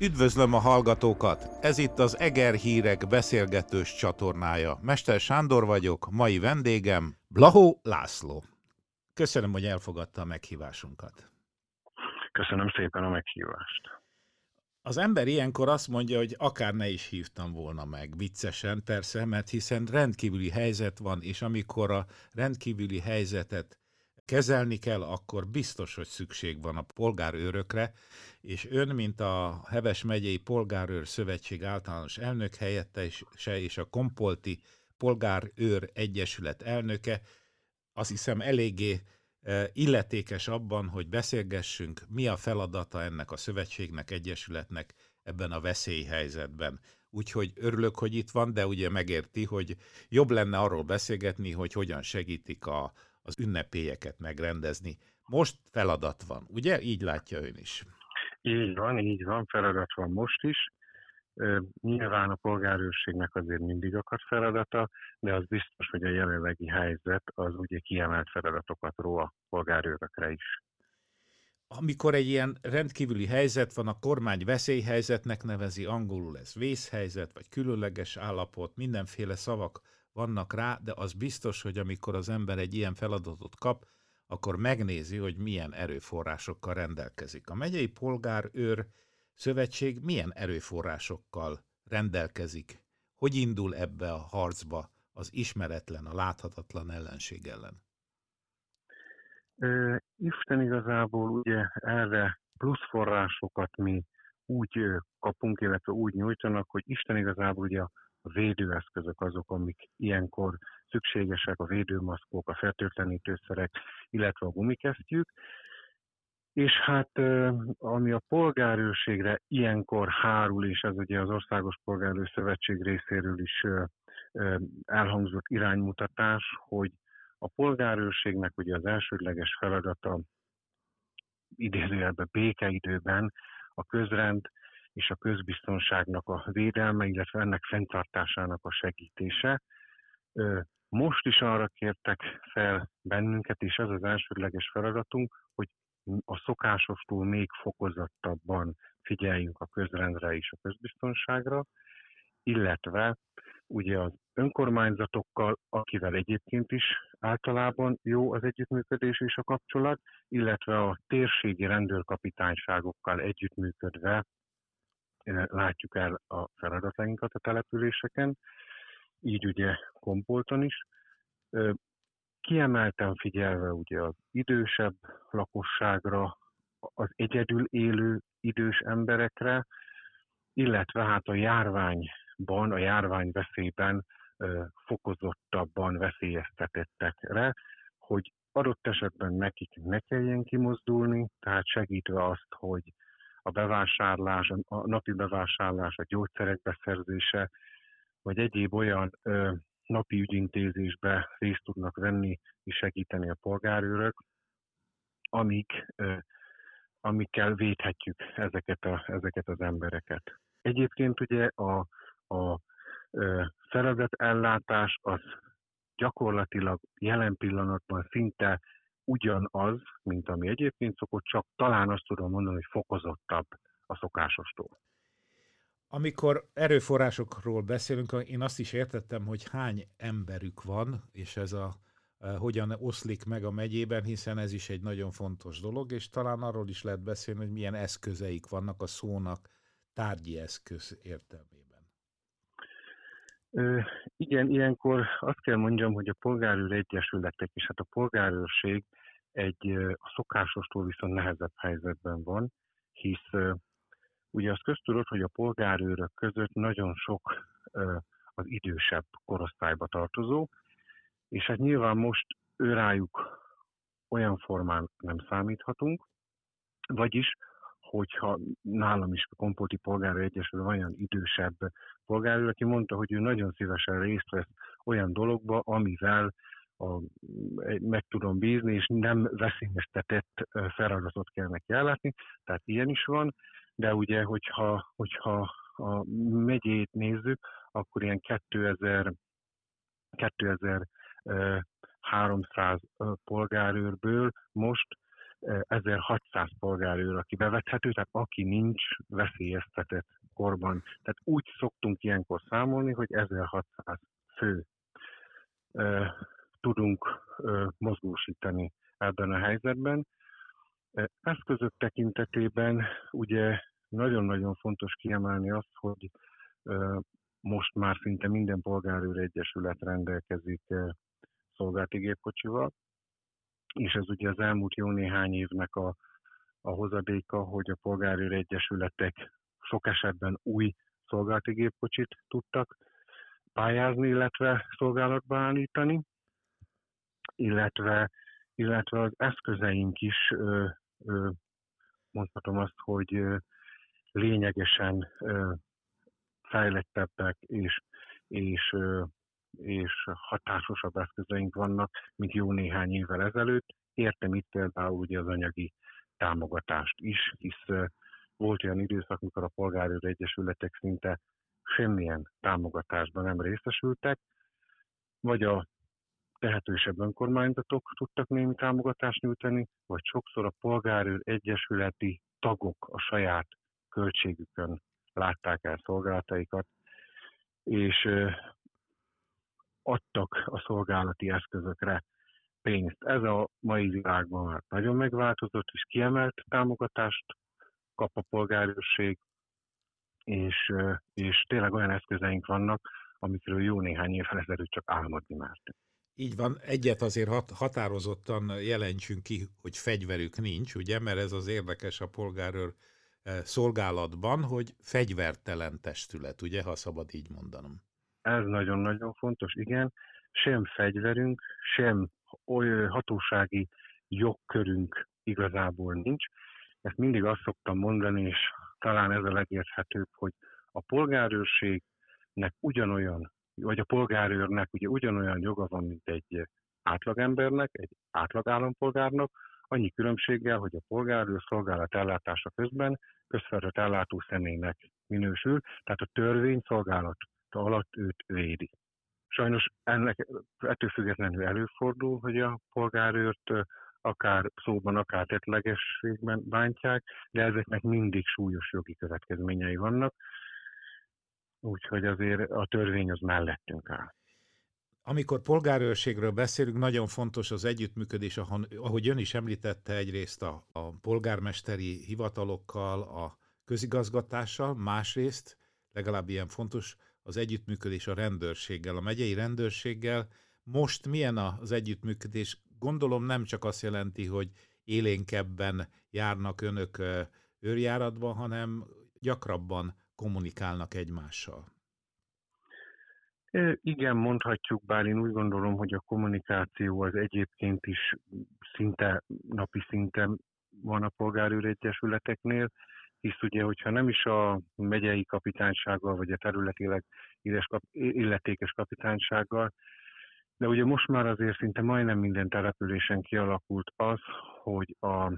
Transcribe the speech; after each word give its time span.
Üdvözlöm 0.00 0.54
a 0.54 0.58
hallgatókat! 0.58 1.64
Ez 1.64 1.78
itt 1.78 1.98
az 1.98 2.18
Eger 2.18 2.54
Hírek 2.54 3.06
beszélgetős 3.08 3.94
csatornája. 3.94 4.78
Mester 4.82 5.20
Sándor 5.20 5.66
vagyok, 5.66 6.08
mai 6.10 6.38
vendégem 6.38 7.16
Blahó 7.28 7.80
László. 7.82 8.44
Köszönöm, 9.14 9.52
hogy 9.52 9.64
elfogadta 9.64 10.20
a 10.20 10.24
meghívásunkat. 10.24 11.30
Köszönöm 12.32 12.68
szépen 12.76 13.04
a 13.04 13.08
meghívást. 13.08 14.00
Az 14.82 14.96
ember 14.96 15.26
ilyenkor 15.26 15.68
azt 15.68 15.88
mondja, 15.88 16.18
hogy 16.18 16.34
akár 16.38 16.74
ne 16.74 16.88
is 16.88 17.08
hívtam 17.08 17.52
volna 17.52 17.84
meg, 17.84 18.16
viccesen 18.16 18.82
persze, 18.84 19.24
mert 19.24 19.48
hiszen 19.48 19.84
rendkívüli 19.84 20.50
helyzet 20.50 20.98
van, 20.98 21.22
és 21.22 21.42
amikor 21.42 21.90
a 21.90 22.06
rendkívüli 22.32 23.00
helyzetet 23.00 23.78
kezelni 24.26 24.76
kell, 24.76 25.02
akkor 25.02 25.46
biztos, 25.46 25.94
hogy 25.94 26.06
szükség 26.06 26.62
van 26.62 26.76
a 26.76 26.82
polgárőrökre, 26.82 27.92
és 28.40 28.66
ön, 28.70 28.94
mint 28.94 29.20
a 29.20 29.62
Heves 29.68 30.02
megyei 30.02 30.36
Polgárőr 30.36 31.08
Szövetség 31.08 31.64
általános 31.64 32.18
elnök 32.18 32.54
helyettese 32.54 33.58
és 33.60 33.78
a 33.78 33.84
Kompolti 33.84 34.60
Polgárőr 34.96 35.90
Egyesület 35.92 36.62
elnöke, 36.62 37.20
azt 37.92 38.10
hiszem 38.10 38.40
eléggé 38.40 39.02
e, 39.42 39.70
illetékes 39.72 40.48
abban, 40.48 40.88
hogy 40.88 41.08
beszélgessünk, 41.08 42.02
mi 42.08 42.26
a 42.26 42.36
feladata 42.36 43.02
ennek 43.02 43.30
a 43.30 43.36
szövetségnek, 43.36 44.10
egyesületnek 44.10 44.94
ebben 45.22 45.52
a 45.52 45.60
veszélyhelyzetben. 45.60 46.80
Úgyhogy 47.10 47.52
örülök, 47.54 47.96
hogy 47.96 48.14
itt 48.14 48.30
van, 48.30 48.52
de 48.52 48.66
ugye 48.66 48.88
megérti, 48.88 49.44
hogy 49.44 49.76
jobb 50.08 50.30
lenne 50.30 50.58
arról 50.58 50.82
beszélgetni, 50.82 51.52
hogy 51.52 51.72
hogyan 51.72 52.02
segítik 52.02 52.66
a, 52.66 52.92
az 53.26 53.40
ünnepélyeket 53.40 54.18
megrendezni. 54.18 54.98
Most 55.24 55.56
feladat 55.70 56.22
van, 56.26 56.46
ugye? 56.48 56.80
Így 56.80 57.00
látja 57.02 57.38
ön 57.38 57.56
is. 57.56 57.84
Így 58.40 58.76
van, 58.76 58.98
így 58.98 59.24
van, 59.24 59.44
feladat 59.44 59.94
van 59.94 60.10
most 60.10 60.42
is. 60.42 60.70
Nyilván 61.80 62.30
a 62.30 62.34
polgárőrségnek 62.34 63.34
azért 63.34 63.60
mindig 63.60 63.96
akad 63.96 64.20
feladata, 64.20 64.90
de 65.18 65.34
az 65.34 65.46
biztos, 65.46 65.88
hogy 65.90 66.04
a 66.04 66.08
jelenlegi 66.08 66.66
helyzet 66.66 67.22
az 67.34 67.54
ugye 67.56 67.78
kiemelt 67.78 68.30
feladatokat 68.30 68.94
ró 68.96 69.16
a 69.16 69.32
polgárőrökre 69.48 70.30
is. 70.30 70.62
Amikor 71.68 72.14
egy 72.14 72.26
ilyen 72.26 72.58
rendkívüli 72.62 73.26
helyzet 73.26 73.74
van, 73.74 73.88
a 73.88 73.98
kormány 73.98 74.44
veszélyhelyzetnek 74.44 75.42
nevezi, 75.42 75.84
angolul 75.84 76.38
ez 76.38 76.54
vészhelyzet, 76.54 77.32
vagy 77.32 77.48
különleges 77.48 78.16
állapot, 78.16 78.76
mindenféle 78.76 79.34
szavak 79.34 79.80
vannak 80.16 80.52
rá, 80.52 80.78
de 80.82 80.92
az 80.96 81.12
biztos, 81.12 81.62
hogy 81.62 81.78
amikor 81.78 82.14
az 82.14 82.28
ember 82.28 82.58
egy 82.58 82.74
ilyen 82.74 82.94
feladatot 82.94 83.56
kap, 83.56 83.86
akkor 84.26 84.56
megnézi, 84.56 85.16
hogy 85.16 85.36
milyen 85.36 85.74
erőforrásokkal 85.74 86.74
rendelkezik. 86.74 87.50
A 87.50 87.54
megyei 87.54 87.88
polgárőr 87.88 88.86
szövetség 89.34 90.00
milyen 90.02 90.32
erőforrásokkal 90.34 91.64
rendelkezik? 91.84 92.80
Hogy 93.14 93.34
indul 93.34 93.74
ebbe 93.74 94.12
a 94.12 94.18
harcba 94.18 94.90
az 95.12 95.30
ismeretlen, 95.32 96.06
a 96.06 96.14
láthatatlan 96.14 96.90
ellenség 96.90 97.46
ellen? 97.46 97.84
Isten 100.16 100.62
igazából 100.62 101.30
ugye 101.30 101.68
erre 101.74 102.40
plusz 102.58 102.88
forrásokat 102.90 103.76
mi 103.76 104.04
úgy 104.46 104.78
kapunk, 105.18 105.60
illetve 105.60 105.92
úgy 105.92 106.14
nyújtanak, 106.14 106.70
hogy 106.70 106.82
Isten 106.86 107.16
igazából 107.16 107.64
ugye 107.64 107.80
a 107.80 107.90
a 108.26 108.32
védőeszközök 108.32 109.20
azok, 109.20 109.50
amik 109.50 109.88
ilyenkor 109.96 110.58
szükségesek, 110.88 111.60
a 111.60 111.64
védőmaszkok, 111.64 112.48
a 112.48 112.54
fertőtlenítőszerek, 112.54 113.70
illetve 114.10 114.46
a 114.46 114.50
gumikesztyűk. 114.50 115.32
És 116.52 116.72
hát 116.72 117.18
ami 117.78 118.12
a 118.12 118.22
polgárőrségre 118.28 119.40
ilyenkor 119.48 120.08
hárul, 120.08 120.66
és 120.66 120.80
ez 120.80 120.96
ugye 120.96 121.20
az 121.20 121.30
Országos 121.30 121.78
Polgárőr 121.84 122.30
Szövetség 122.34 122.82
részéről 122.82 123.40
is 123.40 123.64
elhangzott 124.84 125.46
iránymutatás, 125.48 126.44
hogy 126.68 126.92
a 127.38 127.48
polgárőrségnek 127.48 128.58
ugye 128.58 128.76
az 128.76 128.86
elsődleges 128.86 129.56
feladata 129.60 130.20
idézőjelben 131.56 132.28
békeidőben 132.32 133.32
a 133.74 133.84
közrend 133.84 134.50
és 134.96 135.10
a 135.10 135.14
közbiztonságnak 135.14 136.28
a 136.28 136.44
védelme, 136.52 137.06
illetve 137.06 137.40
ennek 137.40 137.64
fenntartásának 137.64 138.64
a 138.64 138.70
segítése. 138.70 139.62
Most 140.88 141.26
is 141.26 141.40
arra 141.40 141.66
kértek 141.66 142.22
fel 142.52 142.90
bennünket, 143.02 143.62
és 143.62 143.76
ez 143.76 143.88
az 143.88 144.04
elsődleges 144.04 144.70
feladatunk, 144.72 145.34
hogy 145.54 145.68
a 146.24 146.42
szokásostól 146.44 147.24
még 147.24 147.48
fokozottabban 147.62 148.76
figyeljünk 149.02 149.58
a 149.58 149.66
közrendre 149.66 150.36
és 150.36 150.52
a 150.52 150.58
közbiztonságra, 150.62 151.64
illetve 152.42 153.16
ugye 153.66 153.98
az 153.98 154.12
önkormányzatokkal, 154.34 155.58
akivel 155.68 156.14
egyébként 156.14 156.72
is 156.72 156.84
általában 157.20 157.98
jó 158.02 158.32
az 158.32 158.44
együttműködés 158.44 159.20
és 159.20 159.36
a 159.36 159.42
kapcsolat, 159.42 160.00
illetve 160.28 160.82
a 160.82 160.98
térségi 161.06 161.66
rendőrkapitányságokkal 161.66 163.20
együttműködve 163.20 164.24
látjuk 165.32 165.96
el 165.96 166.20
a 166.28 166.48
feladatainkat 166.54 167.34
a 167.34 167.38
településeken, 167.38 168.38
így 169.20 169.46
ugye 169.46 169.76
Kompolton 169.92 170.62
is. 170.62 170.86
Kiemelten 172.40 173.14
figyelve 173.14 173.72
ugye 173.72 174.02
az 174.02 174.14
idősebb 174.30 174.94
lakosságra, 175.30 176.38
az 176.78 177.08
egyedül 177.14 177.66
élő 177.70 178.20
idős 178.40 178.78
emberekre, 178.78 179.66
illetve 180.52 181.04
hát 181.04 181.26
a 181.26 181.34
járványban, 181.34 182.72
a 182.72 182.78
járvány 182.78 183.30
veszélyben 183.32 184.04
fokozottabban 184.86 185.98
veszélyeztetettekre, 185.98 187.54
hogy 187.98 188.32
adott 188.52 188.86
esetben 188.86 189.32
nekik 189.32 189.74
ne 189.74 189.98
kelljen 189.98 190.42
kimozdulni, 190.42 191.28
tehát 191.40 191.66
segítve 191.66 192.24
azt, 192.24 192.46
hogy 192.48 192.92
a 193.46 193.50
bevásárlás, 193.50 194.52
a 194.68 194.86
napi 194.86 195.12
bevásárlás, 195.12 195.96
a 195.96 196.04
gyógyszerek 196.08 196.62
beszerzése, 196.62 197.50
vagy 198.22 198.38
egyéb 198.38 198.74
olyan 198.74 199.10
ö, 199.22 199.52
napi 199.86 200.20
ügyintézésbe 200.20 201.28
részt 201.38 201.62
tudnak 201.64 201.96
venni 201.96 202.38
és 202.62 202.76
segíteni 202.76 203.30
a 203.30 203.36
polgárőrök, 203.40 204.22
amik, 205.30 205.86
ö, 205.96 206.16
amikkel 207.00 207.54
védhetjük 207.54 208.22
ezeket, 208.36 208.84
a, 208.84 209.04
ezeket 209.06 209.48
az 209.48 209.60
embereket. 209.60 210.40
Egyébként 210.62 211.20
ugye 211.20 211.46
a, 211.54 211.86
a 212.36 212.60
feladatellátás 213.68 214.98
az 215.02 215.20
gyakorlatilag 215.96 216.80
jelen 216.98 217.36
pillanatban 217.36 218.06
szinte 218.10 218.60
ugyanaz, 219.06 219.80
mint 220.02 220.28
ami 220.28 220.48
egyébként 220.48 220.96
szokott, 220.96 221.24
csak 221.24 221.46
talán 221.56 221.90
azt 221.90 222.04
tudom 222.06 222.30
mondani, 222.30 222.54
hogy 222.54 222.66
fokozottabb 222.70 223.46
a 223.86 223.96
szokásostól. 223.96 224.80
Amikor 225.88 226.48
erőforrásokról 226.52 227.62
beszélünk, 227.62 228.12
én 228.12 228.42
azt 228.42 228.58
is 228.58 228.72
értettem, 228.72 229.26
hogy 229.26 229.48
hány 229.50 229.88
emberük 229.96 230.62
van, 230.62 231.02
és 231.12 231.36
ez 231.36 231.52
a 231.52 231.76
e, 232.18 232.36
hogyan 232.36 232.70
oszlik 232.70 233.24
meg 233.24 233.44
a 233.44 233.50
megyében, 233.50 234.04
hiszen 234.04 234.38
ez 234.38 234.52
is 234.52 234.68
egy 234.68 234.82
nagyon 234.82 235.10
fontos 235.10 235.60
dolog, 235.60 235.92
és 235.92 236.10
talán 236.10 236.42
arról 236.42 236.68
is 236.68 236.82
lehet 236.82 237.02
beszélni, 237.02 237.40
hogy 237.40 237.52
milyen 237.52 237.74
eszközeik 237.74 238.48
vannak 238.48 238.82
a 238.82 238.86
szónak 238.86 239.48
tárgyi 239.92 240.38
eszköz 240.38 240.98
értelmében. 241.02 241.55
Igen, 244.16 244.48
ilyenkor 244.48 245.06
azt 245.20 245.40
kell 245.40 245.56
mondjam, 245.56 245.92
hogy 245.92 246.08
a 246.08 246.16
polgárőr 246.20 246.72
egyesületek 246.72 247.50
és 247.52 247.66
hát 247.66 247.78
a 247.78 247.86
polgárőrség 247.90 248.84
egy 249.32 249.70
a 249.92 250.12
szokásostól 250.14 250.84
viszont 250.84 251.12
nehezebb 251.12 251.52
helyzetben 251.56 252.22
van, 252.22 252.52
hisz 252.92 253.30
ugye 254.30 254.52
az 254.52 254.60
köztudott, 254.64 255.08
hogy 255.08 255.22
a 255.22 255.28
polgárőrök 255.28 256.14
között 256.14 256.52
nagyon 256.52 256.94
sok 256.94 257.48
az 258.34 258.44
idősebb 258.46 259.04
korosztályba 259.24 259.86
tartozó, 259.86 260.48
és 261.28 261.44
hát 261.44 261.58
nyilván 261.58 261.96
most 261.96 262.26
őrájuk 262.56 263.40
olyan 264.08 264.36
formán 264.36 264.90
nem 264.98 265.18
számíthatunk, 265.28 266.06
vagyis 266.86 267.36
hogyha 267.88 268.38
nálam 268.62 269.12
is 269.12 269.26
a 269.30 269.34
Kompolti 269.34 269.76
Polgárő 269.76 270.22
Egyesül 270.22 270.66
olyan 270.66 270.94
idősebb 270.96 271.54
polgárőr, 272.06 272.48
aki 272.48 272.64
mondta, 272.64 272.96
hogy 272.96 273.12
ő 273.12 273.18
nagyon 273.18 273.52
szívesen 273.56 274.00
részt 274.00 274.30
vesz 274.30 274.48
olyan 274.84 275.12
dologba, 275.12 275.62
amivel 275.64 276.34
a, 276.78 276.98
meg 277.80 278.04
tudom 278.08 278.38
bízni, 278.38 278.74
és 278.74 278.86
nem 278.86 279.28
veszélyeztetett 279.32 280.48
feladatot 280.74 281.30
kell 281.30 281.48
neki 281.48 281.72
ellátni, 281.72 282.14
tehát 282.44 282.62
ilyen 282.64 282.88
is 282.88 283.04
van, 283.04 283.34
de 283.74 283.94
ugye, 283.94 284.22
hogyha, 284.22 284.92
hogyha 284.96 285.50
a 285.76 286.04
megyét 286.30 286.92
nézzük, 286.92 287.46
akkor 287.70 288.02
ilyen 288.02 288.20
2000, 288.20 289.12
2300 290.10 292.80
polgárőrből 293.24 294.30
most 294.52 294.86
1600 295.68 296.50
polgárőr, 296.58 297.16
aki 297.16 297.36
bevethető, 297.36 297.92
tehát 297.92 298.08
aki 298.12 298.42
nincs 298.42 298.82
veszélyeztetett 299.08 300.06
korban. 300.34 300.82
Tehát 300.82 301.20
úgy 301.24 301.44
szoktunk 301.58 302.02
ilyenkor 302.02 302.40
számolni, 302.48 302.92
hogy 302.92 303.12
1600 303.12 303.98
fő 304.36 304.64
tudunk 306.60 307.06
mozgósítani 307.78 308.72
ebben 308.98 309.32
a 309.32 309.38
helyzetben. 309.38 310.06
Eszközök 311.20 311.74
tekintetében 311.78 312.84
ugye 313.10 313.60
nagyon-nagyon 313.88 314.54
fontos 314.54 314.94
kiemelni 314.94 315.50
azt, 315.50 315.74
hogy 315.74 316.10
most 317.40 317.74
már 317.74 317.96
szinte 318.02 318.28
minden 318.28 318.62
polgárőr 318.62 319.18
egyesület 319.18 319.80
rendelkezik 319.80 320.62
szolgálati 321.56 321.98
gépkocsival, 321.98 322.72
és 323.78 323.92
ez 323.92 324.08
ugye 324.08 324.28
az 324.28 324.38
elmúlt 324.38 324.74
jó 324.74 324.90
néhány 324.90 325.34
évnek 325.34 325.76
a, 325.76 325.96
a 326.60 326.70
hozadéka, 326.70 327.44
hogy 327.44 327.70
a 327.70 327.78
polgárőr 327.82 328.32
egyesületek 328.32 329.32
sok 329.60 329.86
esetben 329.86 330.38
új 330.42 330.74
szolgálati 331.06 331.52
gépkocsit 331.52 332.16
tudtak 332.28 332.76
pályázni, 333.52 334.08
illetve 334.08 334.66
szolgálatba 334.76 335.38
állítani, 335.38 336.02
illetve, 337.34 338.10
illetve 338.54 339.00
az 339.00 339.12
eszközeink 339.16 340.00
is, 340.00 340.30
ö, 340.30 340.66
ö, 341.04 341.30
mondhatom 342.10 342.58
azt, 342.58 342.74
hogy 342.76 343.14
ö, 343.14 343.36
lényegesen 344.12 345.08
ö, 345.18 345.52
fejlettebbek 346.42 347.36
és, 347.40 347.80
és, 348.28 348.72
ö, 348.72 349.04
és 349.58 349.92
hatásosabb 350.14 350.96
eszközeink 350.96 351.54
vannak, 351.54 351.90
mint 352.16 352.32
jó 352.32 352.52
néhány 352.52 352.92
évvel 352.92 353.22
ezelőtt. 353.22 353.66
Értem 353.94 354.34
itt 354.34 354.46
például 354.50 354.98
ugye 354.98 355.18
az 355.18 355.26
anyagi 355.26 355.72
támogatást 356.16 357.00
is, 357.00 357.34
hisz 357.38 357.86
volt 358.36 358.64
olyan 358.64 358.80
időszak, 358.80 359.20
amikor 359.20 359.42
a 359.42 359.50
polgárőr 359.54 360.04
egyesületek 360.04 360.76
szinte 360.80 361.20
semmilyen 361.62 362.30
támogatásban 362.40 363.24
nem 363.24 363.40
részesültek, 363.40 364.18
vagy 365.20 365.42
a 365.42 365.66
tehetősebb 366.38 366.98
önkormányzatok 366.98 367.90
tudtak 367.96 368.28
némi 368.28 368.54
támogatást 368.54 369.20
nyújtani, 369.20 369.68
vagy 369.86 370.04
sokszor 370.04 370.44
a 370.44 370.52
polgárőr 370.60 371.20
egyesületi 371.24 372.20
tagok 372.38 372.88
a 372.90 372.98
saját 372.98 373.46
költségükön 373.88 374.82
látták 375.12 375.64
el 375.64 375.80
szolgálataikat, 375.84 376.66
és 377.62 378.08
adtak 379.86 380.42
a 380.44 380.62
szolgálati 380.66 381.30
eszközökre 381.30 382.04
pénzt. 382.62 382.96
Ez 382.98 383.22
a 383.22 383.48
mai 383.60 383.88
világban 383.88 384.44
már 384.46 384.62
nagyon 384.68 384.96
megváltozott, 384.96 385.68
és 385.72 385.84
kiemelt 385.88 386.34
támogatást 386.48 387.24
kap 387.94 388.10
a 388.14 388.24
polgárőrség, 388.30 389.18
és, 390.24 390.72
és 391.14 391.44
tényleg 391.48 391.72
olyan 391.72 391.90
eszközeink 391.90 392.46
vannak, 392.46 392.88
amikről 393.18 393.62
jó 393.62 393.80
néhány 393.80 394.14
évvel 394.14 394.38
ezelőtt 394.38 394.70
csak 394.70 394.84
álmodni 394.86 395.34
már. 395.34 395.60
Így 396.14 396.36
van, 396.36 396.58
egyet 396.60 397.02
azért 397.02 397.28
hat, 397.28 397.50
határozottan 397.50 398.62
jelentsünk 398.62 399.22
ki, 399.22 399.48
hogy 399.60 399.76
fegyverük 399.76 400.36
nincs, 400.36 400.74
ugye, 400.74 401.00
mert 401.00 401.18
ez 401.18 401.32
az 401.32 401.46
érdekes 401.46 402.00
a 402.00 402.08
polgárőr 402.08 402.74
szolgálatban, 403.42 404.42
hogy 404.42 404.74
fegyvertelen 404.78 405.80
testület, 405.80 406.42
ugye, 406.42 406.62
ha 406.62 406.76
szabad 406.76 407.14
így 407.14 407.30
mondanom. 407.30 407.85
Ez 408.26 408.44
nagyon-nagyon 408.44 409.12
fontos, 409.12 409.54
igen. 409.54 409.92
Sem 410.30 410.64
fegyverünk, 410.64 411.42
sem 411.74 412.08
hatósági 412.88 413.68
jogkörünk 414.08 415.08
igazából 415.22 415.94
nincs. 415.94 416.26
Ezt 416.80 416.96
mindig 416.96 417.24
azt 417.24 417.42
szoktam 417.42 417.78
mondani, 417.78 418.22
és 418.22 418.38
talán 418.78 419.12
ez 419.12 419.24
a 419.24 419.32
legérthetőbb, 419.32 420.08
hogy 420.12 420.32
a 420.72 420.80
polgárőrségnek 420.80 422.54
ugyanolyan, 422.60 423.32
vagy 423.54 423.78
a 423.78 423.84
polgárőrnek 423.84 424.72
ugye 424.72 424.88
ugyanolyan 424.88 425.40
joga 425.40 425.66
van, 425.66 425.84
mint 425.84 426.08
egy 426.08 426.48
átlagembernek, 426.82 427.70
egy 427.72 427.90
átlag 428.10 428.48
állampolgárnak, 428.48 429.30
annyi 429.62 429.90
különbséggel, 429.90 430.58
hogy 430.58 430.76
a 430.76 430.84
polgárőr 430.88 431.42
szolgálat 431.48 431.94
ellátása 431.94 432.50
közben 432.50 432.98
közfeladott 433.26 433.78
ellátó 433.78 434.22
személynek 434.28 434.90
minősül, 435.06 435.60
tehát 435.84 436.00
a 436.00 436.08
törvény 436.12 436.60
szolgálat 436.66 437.18
alatt 437.56 437.96
őt 437.96 438.24
védi. 438.26 438.70
Sajnos 439.28 439.66
ennek 439.82 440.26
ettől 440.58 440.90
függetlenül 440.90 441.44
előfordul, 441.44 442.18
hogy 442.18 442.40
a 442.40 442.60
polgárőrt 442.72 443.50
akár 444.00 444.50
szóban, 444.64 444.96
akár 444.96 445.26
tettlegességben 445.26 446.42
bántják, 446.48 447.04
de 447.30 447.42
ezeknek 447.42 447.82
mindig 447.82 448.26
súlyos 448.26 448.72
jogi 448.72 448.94
következményei 448.94 449.76
vannak, 449.76 450.14
úgyhogy 451.60 452.04
azért 452.06 452.50
a 452.50 452.66
törvény 452.66 453.10
az 453.10 453.20
mellettünk 453.20 453.90
áll. 453.90 454.14
Amikor 455.02 455.42
polgárőrségről 455.42 456.30
beszélünk, 456.30 456.78
nagyon 456.78 457.06
fontos 457.06 457.50
az 457.50 457.64
együttműködés, 457.64 458.38
ahogy 458.76 459.08
ön 459.08 459.18
is 459.18 459.34
említette 459.34 459.96
egyrészt 459.96 460.42
a, 460.42 460.66
a 460.72 460.98
polgármesteri 460.98 462.04
hivatalokkal, 462.04 463.02
a 463.02 463.38
közigazgatással, 463.64 464.74
másrészt, 464.74 465.58
legalább 465.92 466.28
ilyen 466.28 466.48
fontos, 466.48 466.96
az 467.26 467.36
együttműködés 467.36 468.06
a 468.06 468.14
rendőrséggel, 468.14 468.96
a 468.96 469.00
megyei 469.00 469.34
rendőrséggel. 469.34 470.28
Most 470.62 471.06
milyen 471.06 471.36
az 471.36 471.72
együttműködés? 471.72 472.58
Gondolom 472.78 473.24
nem 473.24 473.44
csak 473.44 473.64
azt 473.64 473.82
jelenti, 473.82 474.26
hogy 474.26 474.50
élénkebben 474.84 475.88
járnak 476.10 476.60
önök 476.60 477.02
őrjáratban, 477.60 478.34
hanem 478.34 478.84
gyakrabban 479.20 479.94
kommunikálnak 480.14 480.94
egymással. 480.94 481.64
Igen, 483.80 484.16
mondhatjuk, 484.16 484.84
bár 484.84 485.06
én 485.06 485.20
úgy 485.20 485.32
gondolom, 485.32 485.76
hogy 485.76 485.94
a 485.94 486.00
kommunikáció 486.06 487.02
az 487.02 487.14
egyébként 487.14 487.86
is 487.86 488.14
szinte 488.76 489.22
napi 489.48 489.84
szinten 489.88 490.38
van 490.82 491.02
a 491.02 491.08
polgárőr 491.08 491.64
egyesületeknél, 491.64 492.70
hisz 493.26 493.42
ugye, 493.42 493.62
hogyha 493.62 493.90
nem 493.90 494.08
is 494.08 494.24
a 494.24 494.60
megyei 494.76 495.24
kapitánysággal, 495.24 496.16
vagy 496.16 496.30
a 496.30 496.36
területileg 496.36 497.04
illetékes 497.92 498.70
kapitánysággal, 498.70 499.72
de 500.56 500.68
ugye 500.68 500.84
most 500.84 501.06
már 501.06 501.26
azért 501.26 501.56
szinte 501.56 501.82
majdnem 501.82 502.18
minden 502.18 502.48
településen 502.48 503.22
kialakult 503.22 503.92
az, 503.96 504.20
hogy 504.62 504.96
a 505.00 505.32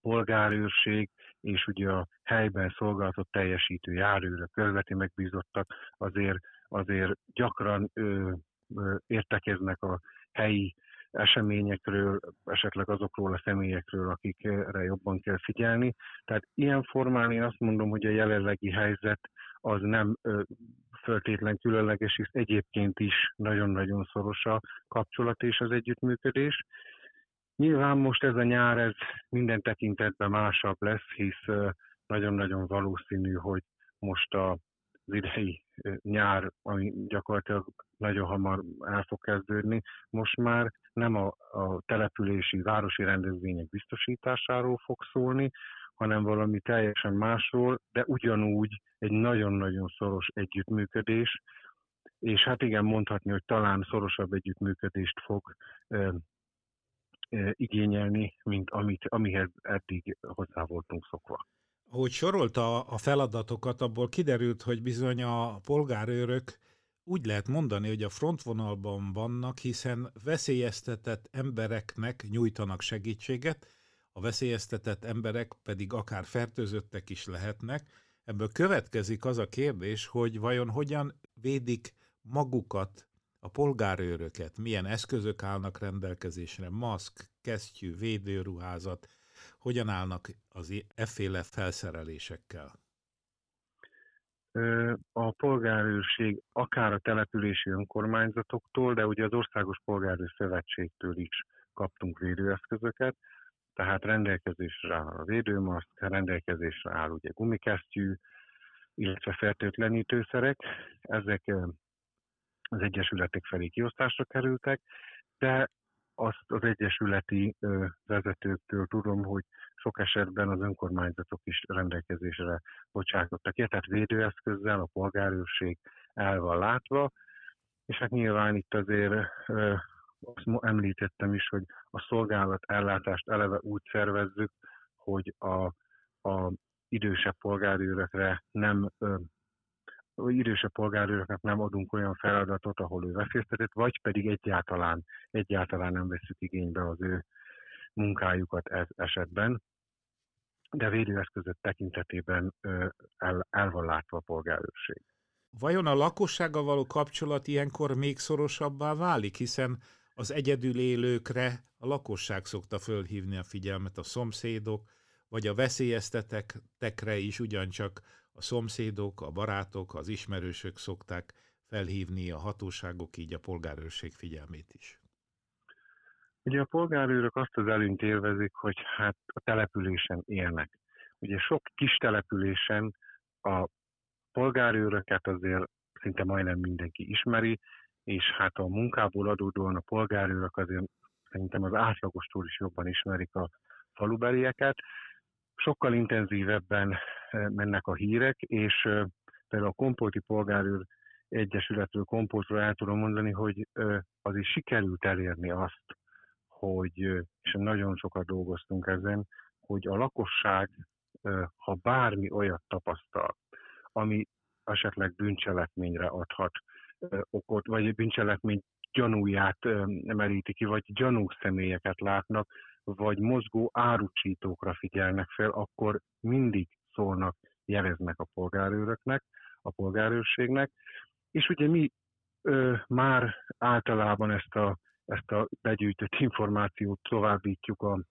polgárőrség 0.00 1.10
és 1.40 1.66
ugye 1.66 1.90
a 1.90 2.06
helyben 2.22 2.74
szolgálatot 2.78 3.28
teljesítő 3.30 3.92
járőrök, 3.92 4.50
közveti 4.50 4.94
megbízottak 4.94 5.74
azért, 5.96 6.38
azért 6.68 7.12
gyakran 7.32 7.90
ö, 7.92 8.32
ö, 8.74 8.96
értekeznek 9.06 9.82
a 9.82 10.00
helyi 10.32 10.74
eseményekről, 11.12 12.20
esetleg 12.44 12.88
azokról 12.88 13.32
a 13.32 13.40
személyekről, 13.44 14.10
akikre 14.10 14.82
jobban 14.82 15.20
kell 15.20 15.38
figyelni. 15.38 15.94
Tehát 16.24 16.48
ilyen 16.54 16.82
formán 16.82 17.42
azt 17.42 17.60
mondom, 17.60 17.90
hogy 17.90 18.06
a 18.06 18.10
jelenlegi 18.10 18.70
helyzet 18.70 19.20
az 19.60 19.80
nem 19.80 20.16
föltétlen 21.02 21.58
különleges, 21.58 22.16
hisz 22.16 22.28
egyébként 22.32 23.00
is 23.00 23.32
nagyon-nagyon 23.36 24.04
szoros 24.12 24.44
a 24.44 24.60
kapcsolat 24.88 25.42
és 25.42 25.60
az 25.60 25.70
együttműködés. 25.70 26.64
Nyilván 27.56 27.98
most 27.98 28.24
ez 28.24 28.34
a 28.34 28.42
nyár 28.42 28.78
ez 28.78 28.92
minden 29.28 29.62
tekintetben 29.62 30.30
másabb 30.30 30.76
lesz, 30.78 31.10
hisz 31.16 31.44
nagyon-nagyon 32.06 32.66
valószínű, 32.66 33.32
hogy 33.32 33.62
most 33.98 34.34
az 34.34 34.58
idei 35.04 35.62
nyár, 36.02 36.50
ami 36.62 36.92
gyakorlatilag 37.06 37.66
nagyon 37.96 38.26
hamar 38.26 38.62
el 38.80 39.04
fog 39.08 39.20
kezdődni, 39.20 39.82
most 40.10 40.36
már 40.36 40.72
nem 40.92 41.14
a, 41.14 41.26
a 41.52 41.80
települési, 41.86 42.62
városi 42.62 43.04
rendezvények 43.04 43.68
biztosításáról 43.68 44.80
fog 44.84 44.96
szólni, 45.12 45.50
hanem 45.94 46.22
valami 46.22 46.60
teljesen 46.60 47.12
másról, 47.12 47.80
de 47.92 48.04
ugyanúgy 48.06 48.80
egy 48.98 49.10
nagyon-nagyon 49.10 49.94
szoros 49.98 50.28
együttműködés, 50.34 51.42
és 52.18 52.40
hát 52.40 52.62
igen, 52.62 52.84
mondhatni, 52.84 53.30
hogy 53.30 53.44
talán 53.44 53.86
szorosabb 53.90 54.32
együttműködést 54.32 55.20
fog 55.20 55.56
e, 55.88 55.96
e, 57.28 57.54
igényelni, 57.56 58.36
mint 58.44 58.70
amit, 58.70 59.04
amihez 59.08 59.50
eddig 59.62 60.16
hozzá 60.20 60.64
voltunk 60.64 61.06
szokva. 61.10 61.46
Ahogy 61.90 62.10
sorolta 62.10 62.80
a 62.80 62.98
feladatokat, 62.98 63.80
abból 63.80 64.08
kiderült, 64.08 64.62
hogy 64.62 64.82
bizony 64.82 65.22
a 65.22 65.58
polgárőrök 65.58 66.58
úgy 67.04 67.26
lehet 67.26 67.48
mondani, 67.48 67.88
hogy 67.88 68.02
a 68.02 68.08
frontvonalban 68.08 69.12
vannak, 69.12 69.58
hiszen 69.58 70.12
veszélyeztetett 70.24 71.28
embereknek 71.30 72.26
nyújtanak 72.28 72.80
segítséget, 72.80 73.66
a 74.12 74.20
veszélyeztetett 74.20 75.04
emberek 75.04 75.52
pedig 75.62 75.92
akár 75.92 76.24
fertőzöttek 76.24 77.10
is 77.10 77.26
lehetnek. 77.26 77.90
Ebből 78.24 78.52
következik 78.52 79.24
az 79.24 79.38
a 79.38 79.48
kérdés, 79.48 80.06
hogy 80.06 80.38
vajon 80.38 80.70
hogyan 80.70 81.20
védik 81.34 81.94
magukat, 82.20 83.06
a 83.44 83.48
polgárőröket, 83.48 84.58
milyen 84.58 84.86
eszközök 84.86 85.42
állnak 85.42 85.78
rendelkezésre, 85.78 86.70
maszk, 86.70 87.30
kesztyű, 87.40 87.96
védőruházat, 87.96 89.08
hogyan 89.58 89.88
állnak 89.88 90.30
az 90.48 90.72
efféle 90.94 91.42
felszerelésekkel? 91.42 92.81
A 95.12 95.30
polgárőrség 95.30 96.42
akár 96.52 96.92
a 96.92 96.98
települési 96.98 97.70
önkormányzatoktól, 97.70 98.94
de 98.94 99.06
ugye 99.06 99.24
az 99.24 99.32
Országos 99.32 99.78
Polgárőr 99.84 100.32
Szövetségtől 100.36 101.16
is 101.16 101.44
kaptunk 101.74 102.18
védőeszközöket, 102.18 103.16
tehát 103.74 104.04
rendelkezésre 104.04 104.94
áll 104.94 105.06
a 105.06 105.24
védőmaszk, 105.24 105.88
rendelkezésre 105.94 106.92
áll 106.92 107.10
ugye 107.10 107.30
gumikesztyű, 107.32 108.14
illetve 108.94 109.32
fertőtlenítőszerek. 109.32 110.58
Ezek 111.00 111.42
az 112.62 112.80
egyesületek 112.80 113.44
felé 113.44 113.68
kiosztásra 113.68 114.24
kerültek, 114.24 114.80
de 115.38 115.70
azt 116.22 116.44
az 116.46 116.62
egyesületi 116.62 117.56
vezetőktől 118.06 118.86
tudom, 118.86 119.24
hogy 119.24 119.44
sok 119.74 119.98
esetben 119.98 120.48
az 120.48 120.60
önkormányzatok 120.60 121.40
is 121.44 121.62
rendelkezésre 121.68 122.60
bocsátottak. 122.92 123.54
Ki, 123.54 123.68
tehát 123.68 123.86
védőeszközzel 123.86 124.80
a 124.80 124.88
polgárőrség 124.92 125.78
el 126.14 126.40
van 126.40 126.58
látva, 126.58 127.10
és 127.86 127.96
hát 127.96 128.10
nyilván 128.10 128.54
itt 128.56 128.74
azért 128.74 129.12
azt 130.20 130.64
említettem 130.64 131.34
is, 131.34 131.48
hogy 131.48 131.62
a 131.90 132.00
szolgálat 132.08 132.62
ellátást 132.66 133.28
eleve 133.28 133.58
úgy 133.60 133.82
szervezzük, 133.90 134.52
hogy 134.96 135.34
a, 135.38 135.64
a 136.28 136.52
idősebb 136.88 137.36
polgárőrökre 137.38 138.44
nem 138.50 138.90
idősebb 140.28 140.72
polgárőröknek 140.72 141.40
nem 141.40 141.60
adunk 141.60 141.92
olyan 141.92 142.14
feladatot, 142.14 142.80
ahol 142.80 143.06
ő 143.06 143.12
veszélyeztetett, 143.12 143.72
vagy 143.72 144.00
pedig 144.00 144.26
egyáltalán, 144.26 145.04
egyáltalán 145.30 145.92
nem 145.92 146.08
veszük 146.08 146.36
igénybe 146.40 146.88
az 146.88 147.02
ő 147.02 147.24
munkájukat 147.92 148.68
ez 148.68 148.86
esetben, 148.96 149.62
de 150.70 150.88
védőeszközök 150.88 151.56
tekintetében 151.60 152.54
el, 153.16 153.46
el 153.50 153.70
van 153.70 153.84
látva 153.84 154.16
a 154.16 154.20
polgárőrség. 154.20 155.02
Vajon 155.58 155.86
a 155.86 155.94
lakossággal 155.94 156.62
való 156.62 156.86
kapcsolat 156.86 157.46
ilyenkor 157.46 157.94
még 157.94 158.18
szorosabbá 158.18 158.94
válik, 158.94 159.36
hiszen 159.36 159.78
az 160.14 160.30
egyedül 160.30 160.78
élőkre 160.78 161.64
a 161.78 161.86
lakosság 161.86 162.46
szokta 162.46 162.78
fölhívni 162.78 163.36
a 163.36 163.42
figyelmet, 163.42 163.98
a 163.98 164.02
szomszédok, 164.02 164.90
vagy 165.28 165.46
a 165.46 165.54
veszélyeztetekre 165.54 167.16
is 167.16 167.40
ugyancsak 167.40 168.00
a 168.32 168.42
szomszédok, 168.42 169.20
a 169.20 169.30
barátok, 169.30 169.94
az 169.94 170.08
ismerősök 170.08 170.76
szokták 170.76 171.34
felhívni 171.68 172.30
a 172.30 172.38
hatóságok, 172.38 173.16
így 173.16 173.34
a 173.34 173.38
polgárőrség 173.38 174.12
figyelmét 174.12 174.72
is. 174.72 175.00
Ugye 176.42 176.60
a 176.60 176.64
polgárőrök 176.64 177.36
azt 177.36 177.56
az 177.56 177.66
előnyt 177.66 178.02
élvezik, 178.02 178.54
hogy 178.54 178.76
hát 178.96 179.16
a 179.26 179.40
településen 179.40 180.22
élnek. 180.26 180.78
Ugye 181.18 181.38
sok 181.38 181.62
kis 181.74 181.96
településen 181.96 182.96
a 183.40 183.66
polgárőröket 184.32 185.26
azért 185.26 185.64
szinte 186.00 186.24
majdnem 186.24 186.58
mindenki 186.58 187.10
ismeri, 187.10 187.58
és 188.04 188.24
hát 188.36 188.56
a 188.56 188.66
munkából 188.66 189.28
adódóan 189.28 189.76
a 189.76 189.80
polgárőrök 189.80 190.56
azért 190.56 190.84
szerintem 191.30 191.62
az 191.62 191.74
átlagostól 191.74 192.46
is 192.46 192.60
jobban 192.60 192.86
ismerik 192.86 193.34
a 193.34 193.48
falubelieket. 193.92 194.76
Sokkal 195.62 195.94
intenzívebben 195.94 196.96
mennek 197.30 197.86
a 197.86 197.94
hírek, 197.94 198.40
és 198.40 198.82
például 199.48 199.70
a 199.70 199.72
Kompolti 199.72 200.18
Polgárőr 200.18 200.84
Egyesületről, 201.28 202.04
Kompoltról 202.04 202.60
el 202.60 202.74
tudom 202.74 202.98
mondani, 202.98 203.30
hogy 203.30 203.68
az 204.22 204.36
is 204.36 204.48
sikerült 204.48 205.04
elérni 205.04 205.50
azt, 205.50 205.82
hogy, 206.48 206.98
és 207.42 207.52
nagyon 207.52 207.96
sokat 207.96 208.26
dolgoztunk 208.26 208.86
ezen, 208.86 209.26
hogy 209.60 209.86
a 209.86 209.96
lakosság, 209.96 210.70
ha 211.56 211.74
bármi 211.74 212.30
olyat 212.30 212.62
tapasztal, 212.68 213.36
ami 213.92 214.26
esetleg 214.64 215.14
bűncselekményre 215.14 216.06
adhat 216.06 216.52
okot, 217.30 217.66
vagy 217.66 217.94
bűncselekmény 217.94 218.62
gyanúját 218.92 219.58
meríti 220.02 220.52
ki, 220.52 220.64
vagy 220.64 220.84
gyanús 220.92 221.38
személyeket 221.40 222.00
látnak, 222.00 222.48
vagy 222.84 223.18
mozgó 223.18 223.70
árucsítókra 223.72 224.74
figyelnek 224.74 225.30
fel, 225.30 225.50
akkor 225.50 226.00
mindig 226.20 226.68
szólnak, 226.92 227.36
jeleznek 227.64 228.18
a 228.18 228.26
polgárőröknek, 228.34 229.24
a 229.60 229.70
polgárőrségnek. 229.70 230.70
És 231.30 231.48
ugye 231.48 231.68
mi 231.68 231.90
ö, 232.42 232.74
már 232.86 233.34
általában 233.58 234.30
ezt 234.30 234.54
a, 234.54 234.78
ezt 235.04 235.30
a 235.30 235.48
begyűjtött 235.60 236.14
információt 236.18 237.00
továbbítjuk 237.02 237.82
a 237.82 238.02